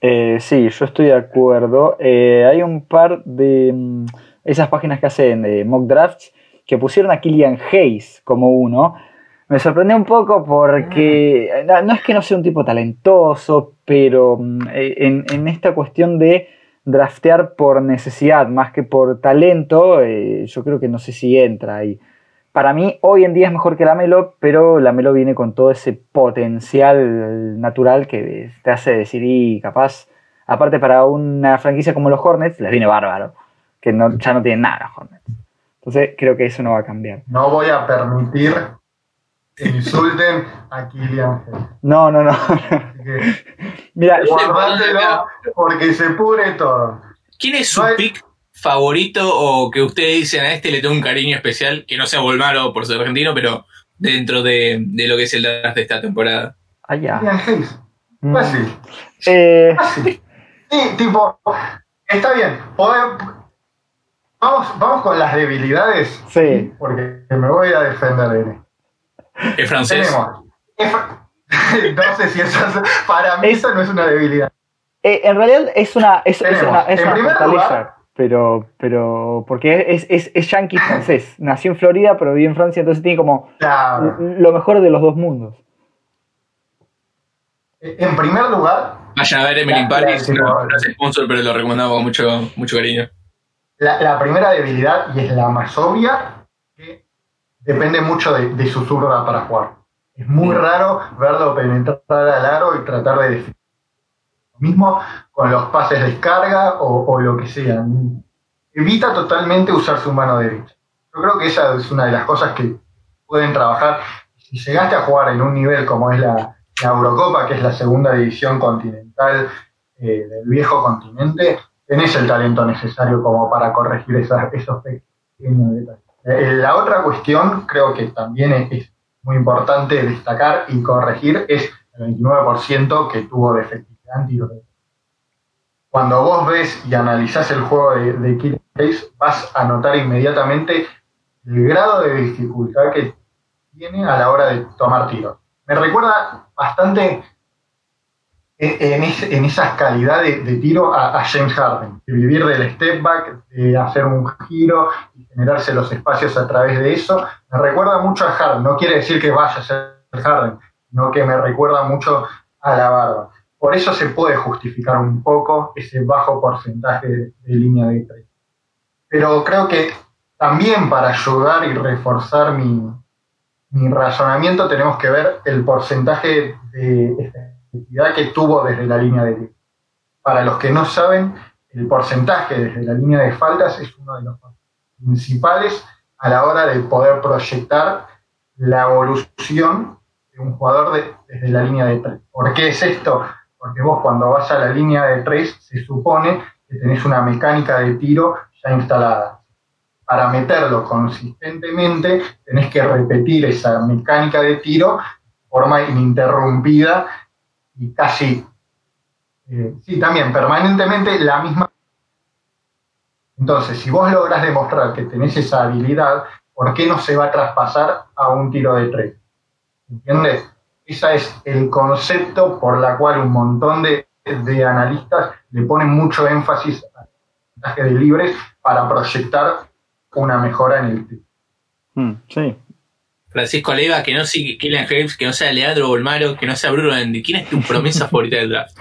[0.00, 1.96] Eh, sí, yo estoy de acuerdo.
[1.98, 4.06] Eh, hay un par de mm,
[4.44, 6.32] esas páginas que hacen de mock drafts
[6.66, 8.94] que pusieron a Killian Hayes como uno.
[9.48, 14.68] Me sorprendió un poco porque no, es que no sea un tipo talentoso, pero mm,
[14.72, 16.48] eh, en, en esta cuestión de
[16.84, 21.98] draftear por necesidad más que por talento, yo creo que no sé si entra ahí
[22.56, 25.52] para mí hoy en día es mejor que la Melo, pero la Melo viene con
[25.52, 30.08] todo ese potencial natural que te hace decir, y capaz,
[30.46, 33.34] aparte para una franquicia como los Hornets, les viene bárbaro,
[33.78, 35.24] que no, ya no tienen nada los Hornets.
[35.80, 37.24] Entonces creo que eso no va a cambiar.
[37.26, 38.54] No voy a permitir
[39.58, 41.44] insulten a Kylian
[41.82, 42.32] No, no, no.
[43.94, 44.20] Mira,
[45.54, 47.00] porque se pudre todo.
[47.38, 51.36] ¿Quién es su pick favorito o que ustedes dicen a este le tengo un cariño
[51.36, 53.66] especial, que no sea Volmaro por ser argentino, pero
[53.98, 56.56] dentro de, lo que es el draft de esta temporada?
[56.82, 57.20] Allá.
[57.24, 57.42] Ah,
[58.20, 58.32] mm.
[58.32, 58.78] Fácil.
[59.26, 59.74] Eh.
[59.76, 60.20] Fácil.
[60.70, 61.40] Sí, tipo,
[62.08, 62.58] está bien.
[62.76, 66.22] Vamos, vamos con las debilidades.
[66.28, 66.72] Sí.
[66.78, 68.65] Porque me voy a defender de
[69.56, 70.16] ¿Es francés?
[70.78, 74.52] no sé si eso para mí eso no es una debilidad.
[75.02, 80.50] Eh, en realidad es una, es, una, es una pero, pero porque es, es, es
[80.50, 81.34] yankee francés.
[81.38, 85.14] Nació en Florida, pero vive en Francia, entonces tiene como lo mejor de los dos
[85.14, 85.54] mundos.
[87.80, 88.94] En primer lugar.
[89.16, 93.08] Vayan a ver Emily Paris, no, es sponsor, pero lo recomendamos con mucho, mucho cariño.
[93.78, 96.35] La, primera debilidad, y es la más obvia,
[97.66, 99.72] depende mucho de, de su zurda para jugar.
[100.14, 103.56] Es muy raro verlo penetrar al aro y tratar de definir
[104.58, 105.00] mismo
[105.32, 107.84] con los pases de descarga o, lo que sea.
[108.72, 110.74] Evita totalmente usar su mano derecha.
[111.14, 112.76] Yo creo que esa es una de las cosas que
[113.26, 114.00] pueden trabajar.
[114.36, 118.12] Si llegaste a jugar en un nivel como es la, Eurocopa, que es la segunda
[118.12, 119.48] división continental
[119.96, 126.05] eh, del viejo continente, tenés el talento necesario como para corregir esas, esos pequeños detalles.
[126.26, 132.16] Eh, la otra cuestión, creo que también es, muy importante destacar y corregir, es el
[132.16, 133.96] 29% que tuvo de efectividad
[135.96, 138.60] cuando vos ves y analizás el juego de, Kill
[139.16, 140.86] vas a notar inmediatamente
[141.46, 143.14] el grado de dificultad que
[143.74, 145.38] tiene a la hora de tomar tiros.
[145.66, 147.24] Me recuerda bastante
[148.58, 153.76] en, en, esas calidades de, tiro a, James Harden, de vivir del step back, de
[153.76, 157.26] hacer un giro y generarse los espacios a través de eso.
[157.50, 161.24] Me recuerda mucho a Harden, no quiere decir que vaya a ser Harden, sino que
[161.24, 162.26] me recuerda mucho
[162.60, 163.30] a la barba.
[163.58, 168.26] Por eso se puede justificar un poco ese bajo porcentaje de, línea de tres.
[169.08, 169.92] Pero creo que
[170.38, 172.90] también para ayudar y reforzar mi,
[173.70, 177.45] razonamiento tenemos que ver el porcentaje de
[178.14, 179.52] que tuvo desde la línea de.
[180.22, 181.34] Para los que no saben,
[181.70, 184.38] el porcentaje desde la línea de faltas es uno de los
[184.96, 185.84] principales
[186.18, 188.06] a la hora de poder proyectar
[188.56, 189.98] la evolución
[190.32, 192.20] de un jugador desde la línea de tres.
[192.32, 193.24] ¿Por qué es esto?
[193.66, 197.80] porque vos cuando vas a la línea de tres se supone que tenés una mecánica
[197.80, 199.40] de tiro ya instalada.
[200.04, 207.06] Para meterlo consistentemente tenés que repetir esa mecánica de tiro de forma ininterrumpida
[207.78, 208.46] y casi,
[209.48, 211.70] eh, sí, también permanentemente la misma.
[213.38, 216.24] Entonces, si vos logras demostrar que tenés esa habilidad,
[216.54, 219.16] ¿por qué no se va a traspasar a un tiro de tres?
[219.90, 220.50] ¿Entiendes?
[220.84, 224.06] Ese es el concepto por la cual un montón de,
[224.64, 229.68] analistas le ponen mucho énfasis al porcentaje de libres para proyectar
[230.14, 231.26] una mejora en el tipo.
[231.94, 232.56] Mm, sí.
[233.36, 236.70] Francisco Leiva, que no sea Killian Hayes, que no sea Leandro Bolmaro, que no sea
[236.70, 237.22] Bruno Andy.
[237.22, 238.78] ¿Quién es tu promesa favorita del draft?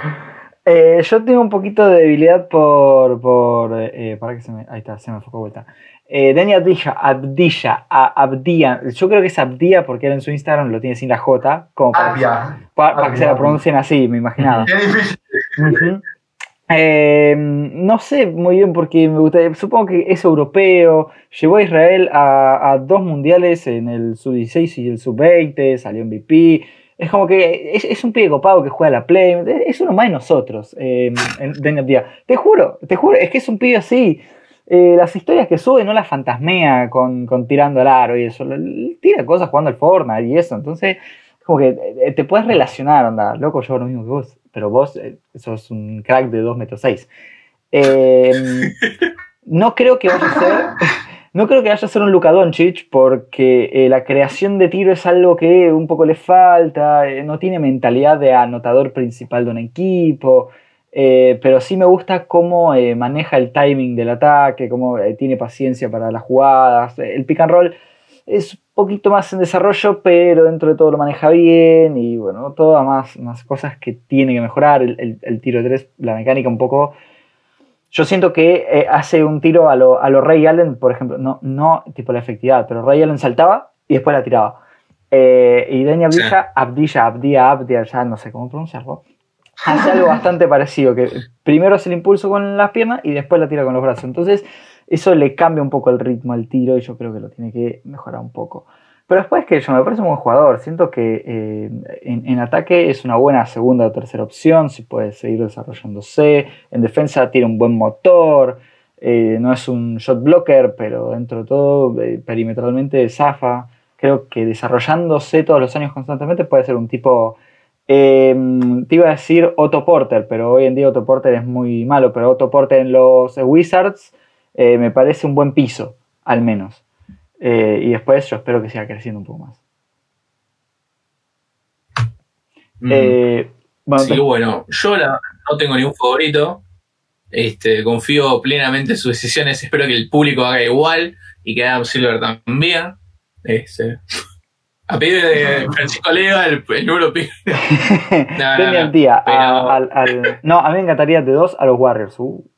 [0.63, 3.19] Eh, yo tengo un poquito de debilidad por.
[3.19, 4.65] por eh, para que se me.
[4.69, 5.65] Ahí está, se me fue vuelta.
[6.07, 10.69] Eh, Dani Abdilla, Abdilla, Abdía, yo creo que es Abdía porque él en su Instagram
[10.69, 14.65] lo tiene sin la J, como para, que, se la pronuncien así, me imaginaba.
[14.65, 16.01] Qué difícil.
[16.67, 19.53] Eh, no sé muy bien porque me gusta.
[19.53, 21.09] Supongo que es europeo.
[21.39, 25.77] Llevó a Israel a, dos mundiales en el sub-16 y el sub-20.
[25.77, 26.65] Salió MVP.
[26.97, 29.35] Es como que es, un pibe copado que juega la Play.
[29.67, 30.75] Es uno más de nosotros.
[30.79, 31.13] Eh,
[32.25, 33.17] Te juro, te juro.
[33.17, 34.21] Es que es un pibe así.
[34.67, 38.45] Eh, las historias que sube no las fantasmea con, tirando al aro y eso.
[39.01, 40.55] Tira cosas jugando al Fortnite y eso.
[40.55, 40.97] Entonces,
[41.45, 43.35] como que eh, te puedes relacionar, anda.
[43.35, 46.79] Loco, yo lo mismo que vos pero vos eh, sos un crack de 2 metros
[46.79, 47.09] 6.
[47.73, 48.71] Em,
[49.45, 50.65] no creo que vaya a ser.
[51.33, 54.93] No creo que vaya a ser un Luka Doncic porque eh, la creación de tiro
[54.93, 59.51] es algo que un poco le falta, eh, no tiene mentalidad de anotador principal de
[59.51, 60.51] un equipo,
[60.93, 66.23] pero sí me gusta cómo maneja el timing del ataque, cómo tiene paciencia para las
[66.23, 66.97] jugadas.
[66.97, 67.75] El pick and roll
[68.25, 72.85] es poquito más en desarrollo, pero dentro de todo lo maneja bien y bueno, todas
[72.85, 74.83] más, más cosas que tiene que mejorar.
[74.83, 76.93] El, tiro de tres, la mecánica un poco.
[77.89, 81.39] Yo siento que eh, hace un tiro a lo, a Ray Allen, por ejemplo, no,
[81.41, 84.61] no tipo la efectividad, pero Ray Allen saltaba y después la tiraba.
[85.09, 89.03] Eh, y Denia Abdilla, Abdilla, Abdilla, Abdilla, ya no sé cómo pronunciarlo,
[89.65, 91.09] hace algo bastante parecido, que
[91.43, 94.03] primero hace el impulso con las piernas y después la tira con los brazos.
[94.03, 94.43] Entonces,
[94.87, 97.51] eso le cambia un poco el ritmo al tiro y yo creo que lo tiene
[97.51, 98.65] que mejorar un poco.
[99.07, 101.69] Pero después que yo me parece un buen jugador, siento que eh,
[102.01, 107.29] en, ataque es una buena segunda o tercera opción, si puede seguir desarrollándose, en defensa
[107.29, 108.59] tiene un buen motor,
[108.97, 113.67] eh, no es un shot blocker, pero dentro de todo eh, perimetralmente zafa.
[113.97, 117.37] Creo que desarrollándose todos los años constantemente puede ser un tipo
[117.87, 122.11] te iba a decir Otto Porter, pero hoy en día Otto Porter es muy malo,
[122.13, 124.11] pero Otto Porter en los Wizards
[124.55, 126.83] eh, me parece un buen piso, al menos.
[127.39, 129.61] Eh, y después yo espero que siga creciendo un poco más.
[132.79, 132.91] Mm.
[132.91, 133.51] Eh,
[133.85, 136.63] bueno, bueno, yo no tengo ningún favorito.
[137.29, 139.61] Este, confío plenamente en sus decisiones.
[139.61, 142.95] Espero que el público haga igual y que Adam Silver también.
[143.43, 143.99] Este,
[144.87, 147.29] a pedido de Francisco Leva, el, el número pide.
[150.43, 152.15] no, a mí me encantaría de dos a los Warriors.
[152.17, 152.49] Uh.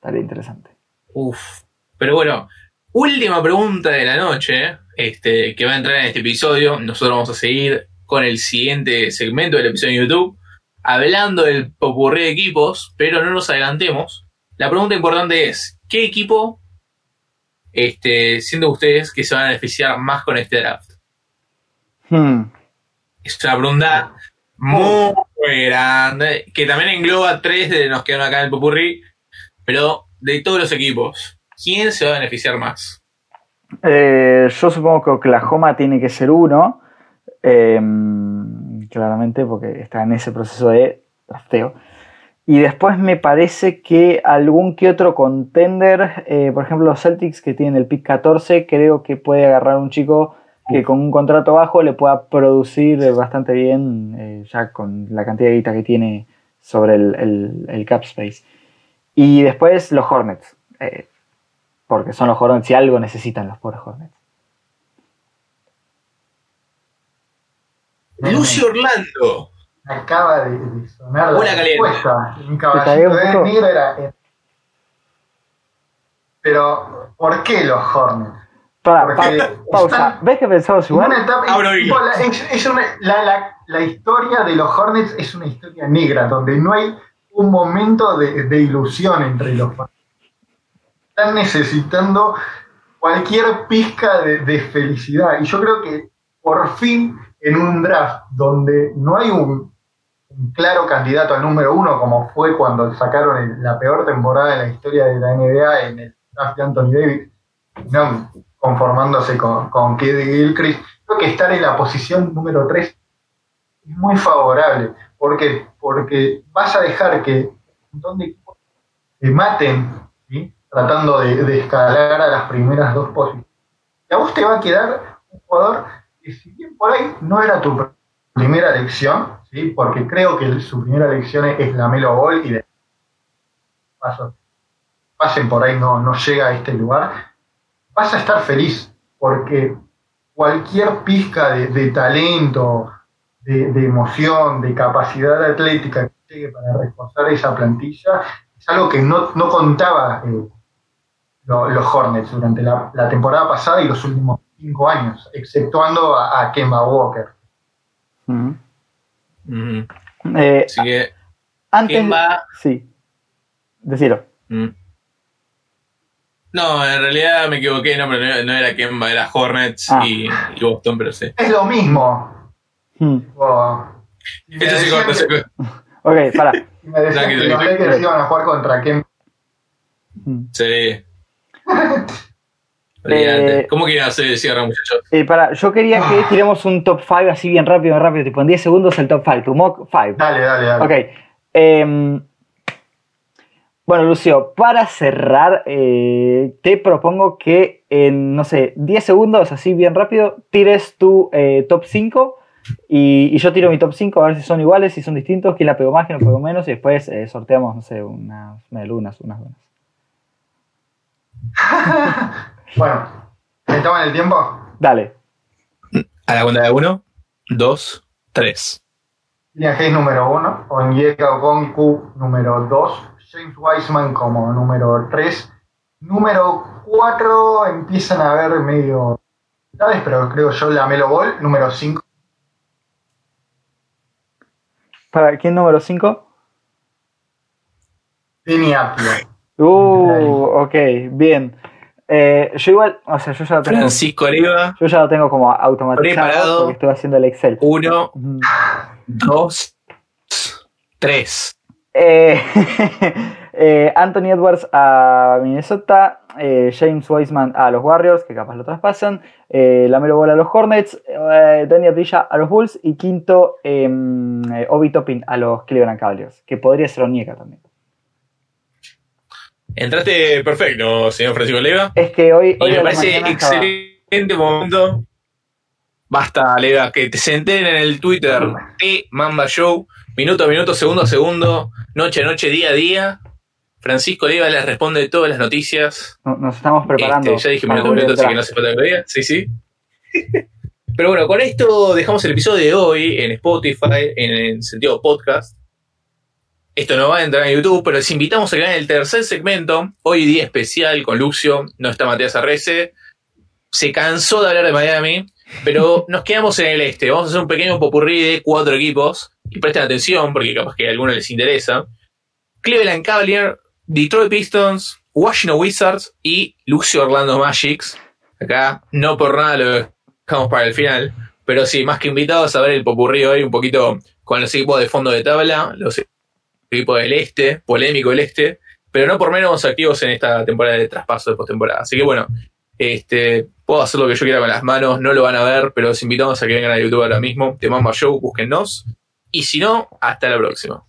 [0.00, 0.70] Estaría interesante.
[1.12, 1.62] Uf.
[1.98, 2.48] Pero bueno,
[2.92, 6.80] última pregunta de la noche, este, que va a entrar en este episodio.
[6.80, 10.38] Nosotros vamos a seguir con el siguiente segmento del episodio de YouTube,
[10.82, 14.24] hablando del popurrí de equipos, pero no nos adelantemos.
[14.56, 16.62] La pregunta importante es, ¿qué equipo,
[17.70, 20.92] este, siendo ustedes, que se van a beneficiar más con este draft?
[22.08, 22.44] Hmm.
[23.22, 24.14] Es una pregunta
[24.56, 29.02] muy grande, que también engloba tres de los que van acá en el popurrí,
[29.70, 33.00] pero de todos los equipos, ¿quién se va a beneficiar más?
[33.84, 36.80] Eh, yo supongo que Oklahoma tiene que ser uno,
[37.40, 41.74] em, claramente, porque está en ese proceso de drafteo.
[42.46, 47.54] Y después me parece que algún que otro contender, eh, por ejemplo los Celtics que
[47.54, 50.34] tienen el pick 14, creo que puede agarrar un chico
[50.68, 55.50] que con un contrato bajo le pueda producir bastante bien, eh, ya con la cantidad
[55.50, 56.26] de guita que tiene
[56.60, 58.42] sobre el, el cap space.
[59.14, 60.56] Y después los Hornets.
[60.78, 61.08] Eh,
[61.86, 64.14] porque son los Hornets y algo necesitan los pobres Hornets.
[68.18, 69.50] Lucio Orlando.
[69.86, 72.36] Acaba de, sonar Una la respuesta.
[72.48, 73.98] Un caballito de negro era.
[73.98, 74.12] Eh,
[76.42, 78.40] pero, ¿por qué los Hornets?
[78.82, 79.14] Para,
[79.70, 80.18] pausa.
[80.22, 81.10] ¿Ves que pensamos igual?
[83.66, 86.96] la, historia de los Hornets es una historia negra, donde no hay
[87.40, 89.90] un momento de, ilusión entre los fans.
[91.08, 92.34] Están necesitando
[92.98, 95.40] cualquier pizca de, felicidad.
[95.40, 96.10] Y yo creo que
[96.42, 99.72] por fin en un draft donde no hay un,
[100.54, 105.06] claro candidato al número uno, como fue cuando sacaron la peor temporada de la historia
[105.06, 107.30] de la NBA en el draft de Anthony Davis,
[107.90, 113.96] no conformándose con, con Kid Gilchrist, creo que estar en la posición número 3 es
[113.96, 114.94] muy favorable.
[115.20, 115.66] ¿Por qué?
[115.78, 117.60] Porque vas a dejar que un
[117.92, 118.56] montón de equipos
[119.18, 120.00] te maten,
[120.70, 123.46] tratando de, escalar a las primeras dos posiciones.
[124.08, 125.84] Y a vos te va a quedar un jugador
[126.22, 127.86] que si bien por ahí no era tu
[128.32, 129.66] primera elección, ¿sí?
[129.76, 132.64] porque creo que su primera elección es la Melo Ball y de
[133.98, 134.34] paso
[135.18, 137.34] pasen por ahí no, no llega a este lugar,
[137.92, 139.76] vas a estar feliz porque
[140.32, 142.90] cualquier pizca de talento,
[143.40, 148.22] de, emoción, de capacidad atlética que llegue para reforzar esa plantilla,
[148.58, 150.48] es algo que no, no contaba eh,
[151.44, 156.86] los Hornets durante la, temporada pasada y los últimos cinco años, exceptuando a, a Kemba
[156.86, 157.26] Walker.
[160.36, 161.12] Eh, Así que
[161.70, 161.96] Antes.
[161.96, 162.44] Kemba.
[162.60, 162.86] Sí.
[163.80, 164.22] Decilo.
[164.48, 164.68] Mm.
[166.52, 170.02] No, en realidad me equivoqué, no, pero no, no era Kemba, era Hornets Ah.
[170.04, 171.32] y, y Boston, pero sí.
[171.36, 172.39] Es lo mismo.
[173.00, 173.20] Hmm.
[174.46, 175.42] Me se decían corta, se que-.
[176.02, 176.52] Ok, para.
[176.82, 177.64] me decían que los.
[177.64, 179.08] Lakers iban a jugar contra Kemba.
[180.52, 181.04] Sí.
[183.02, 183.60] Olvídate.
[183.60, 185.00] Eh, ¿Cómo quieren hacer cierre, muchachos?
[185.10, 188.42] Eh, para, yo quería que tiremos un top 5 así bien rápido, bien rápido, tipo
[188.42, 190.16] en 10 segundos el top 5, tu mock 5.
[190.18, 190.84] Dale, dale, dale.
[190.84, 191.10] Ok.
[191.54, 192.22] em,
[193.86, 199.94] bueno, Lucio, para cerrar, eh, te propongo que en, no sé, 10 segundos, así bien
[199.94, 202.39] rápido, tires tu eh, top 5
[202.88, 205.56] y, y yo tiro mi top 5 a ver si son iguales, si son distintos,
[205.56, 208.60] quién la pegó más, quién la pegó menos y después eh, sorteamos, no sé, unas
[208.70, 209.58] medialunas, unas buenas.
[212.76, 213.04] Bueno,
[213.66, 214.36] ¿me toman el tiempo?
[214.78, 215.12] Dale.
[216.26, 217.02] A la cuenta de uno,
[217.48, 218.80] dos, tres.
[219.52, 225.52] Kylian Hayes número 1, Onyeka Okonku número 2, James Wiseman como número 3,
[226.00, 229.20] número 4 empiezan a ver medio
[230.04, 232.02] pero creo yo la Melo Ball, número 5,
[235.10, 236.26] ¿Para quién número 5?
[238.44, 239.10] Vini Apio.
[239.58, 240.74] Uh, ok,
[241.12, 241.56] bien.
[242.08, 245.28] Eh, yo igual, o sea, yo ya lo tengo, Francisco Oliva, yo ya lo tengo
[245.30, 246.58] como automatizado Preparado.
[246.60, 247.58] porque estoy haciendo el Excel.
[247.60, 248.40] uno, Ujú.
[249.06, 249.76] dos,
[250.98, 251.56] tres.
[251.94, 252.40] Eh,
[253.52, 259.22] eh, Anthony Edwards a Minnesota, eh, James Wiseman a los Warriors, que capaz lo traspasan,
[259.48, 264.42] eh, Lamelo Ball a los Hornets, eh, Daniel Brilla a los Bulls y quinto em,
[264.68, 267.60] Obi Toppin a los Cleveland Cavaliers, que podría ser Onyeka también.
[269.76, 271.92] Entraste perfecto, señor Francisco Oliva.
[271.94, 275.04] Es que hoy, Y me parece estaba- excelente momento.
[276.08, 278.42] Basta, Lega, que te se enteren en el Twitter
[278.80, 279.86] de Mamba Show,
[280.16, 283.20] minuto a minuto, segundo a segundo, noche a noche, día a día.
[283.80, 286.18] Francisco Oliva les responde todas las noticias.
[286.24, 287.34] no- nos estamos preparando.
[287.34, 289.02] Este, ya dije minuto, el así que no hace falta que lo.
[289.06, 289.46] Sí, sí.
[290.96, 295.56] Pero bueno, con esto dejamos el episodio de hoy en Spotify, en el sentido podcast.
[296.74, 299.24] Esto no va a entrar en YouTube, pero les invitamos a que vean el tercer
[299.24, 299.92] segmento.
[300.02, 302.92] Hoy día especial con Luxio, no está Matías Arrece.
[303.72, 305.26] Se cansó de hablar de Miami,
[305.64, 307.10] pero nos quedamos en el este.
[307.10, 309.30] Vamos a hacer un pequeño popurrí de cuatro equipos.
[309.48, 311.86] Y presten atención, porque capaz que a algunos les interesa.
[312.60, 313.56] Cleveland Cavaliers,
[313.92, 317.98] Detroit Pistons, Washington Wizards y Luxio Orlando Magics.
[318.40, 319.90] Acá no por nada lo
[320.28, 321.12] dejamos para el final.
[321.44, 324.78] Pero sí, más que invitados a ver el popurrí hoy un poquito con los equipos
[324.78, 326.00] de fondo de tabla, los
[326.70, 328.60] equipos del este, polémico el este,
[328.92, 331.80] pero no por menos activos en esta temporada de traspaso de postemporada.
[331.80, 332.28] Así que bueno,
[332.78, 335.72] este, puedo hacer lo que yo quiera con las manos, no lo van a ver,
[335.74, 337.56] pero los invitamos a que vengan a YouTube ahora mismo.
[337.58, 338.86] Te mando a show, búsquennos.
[339.32, 340.86] Y si no, hasta la próxima.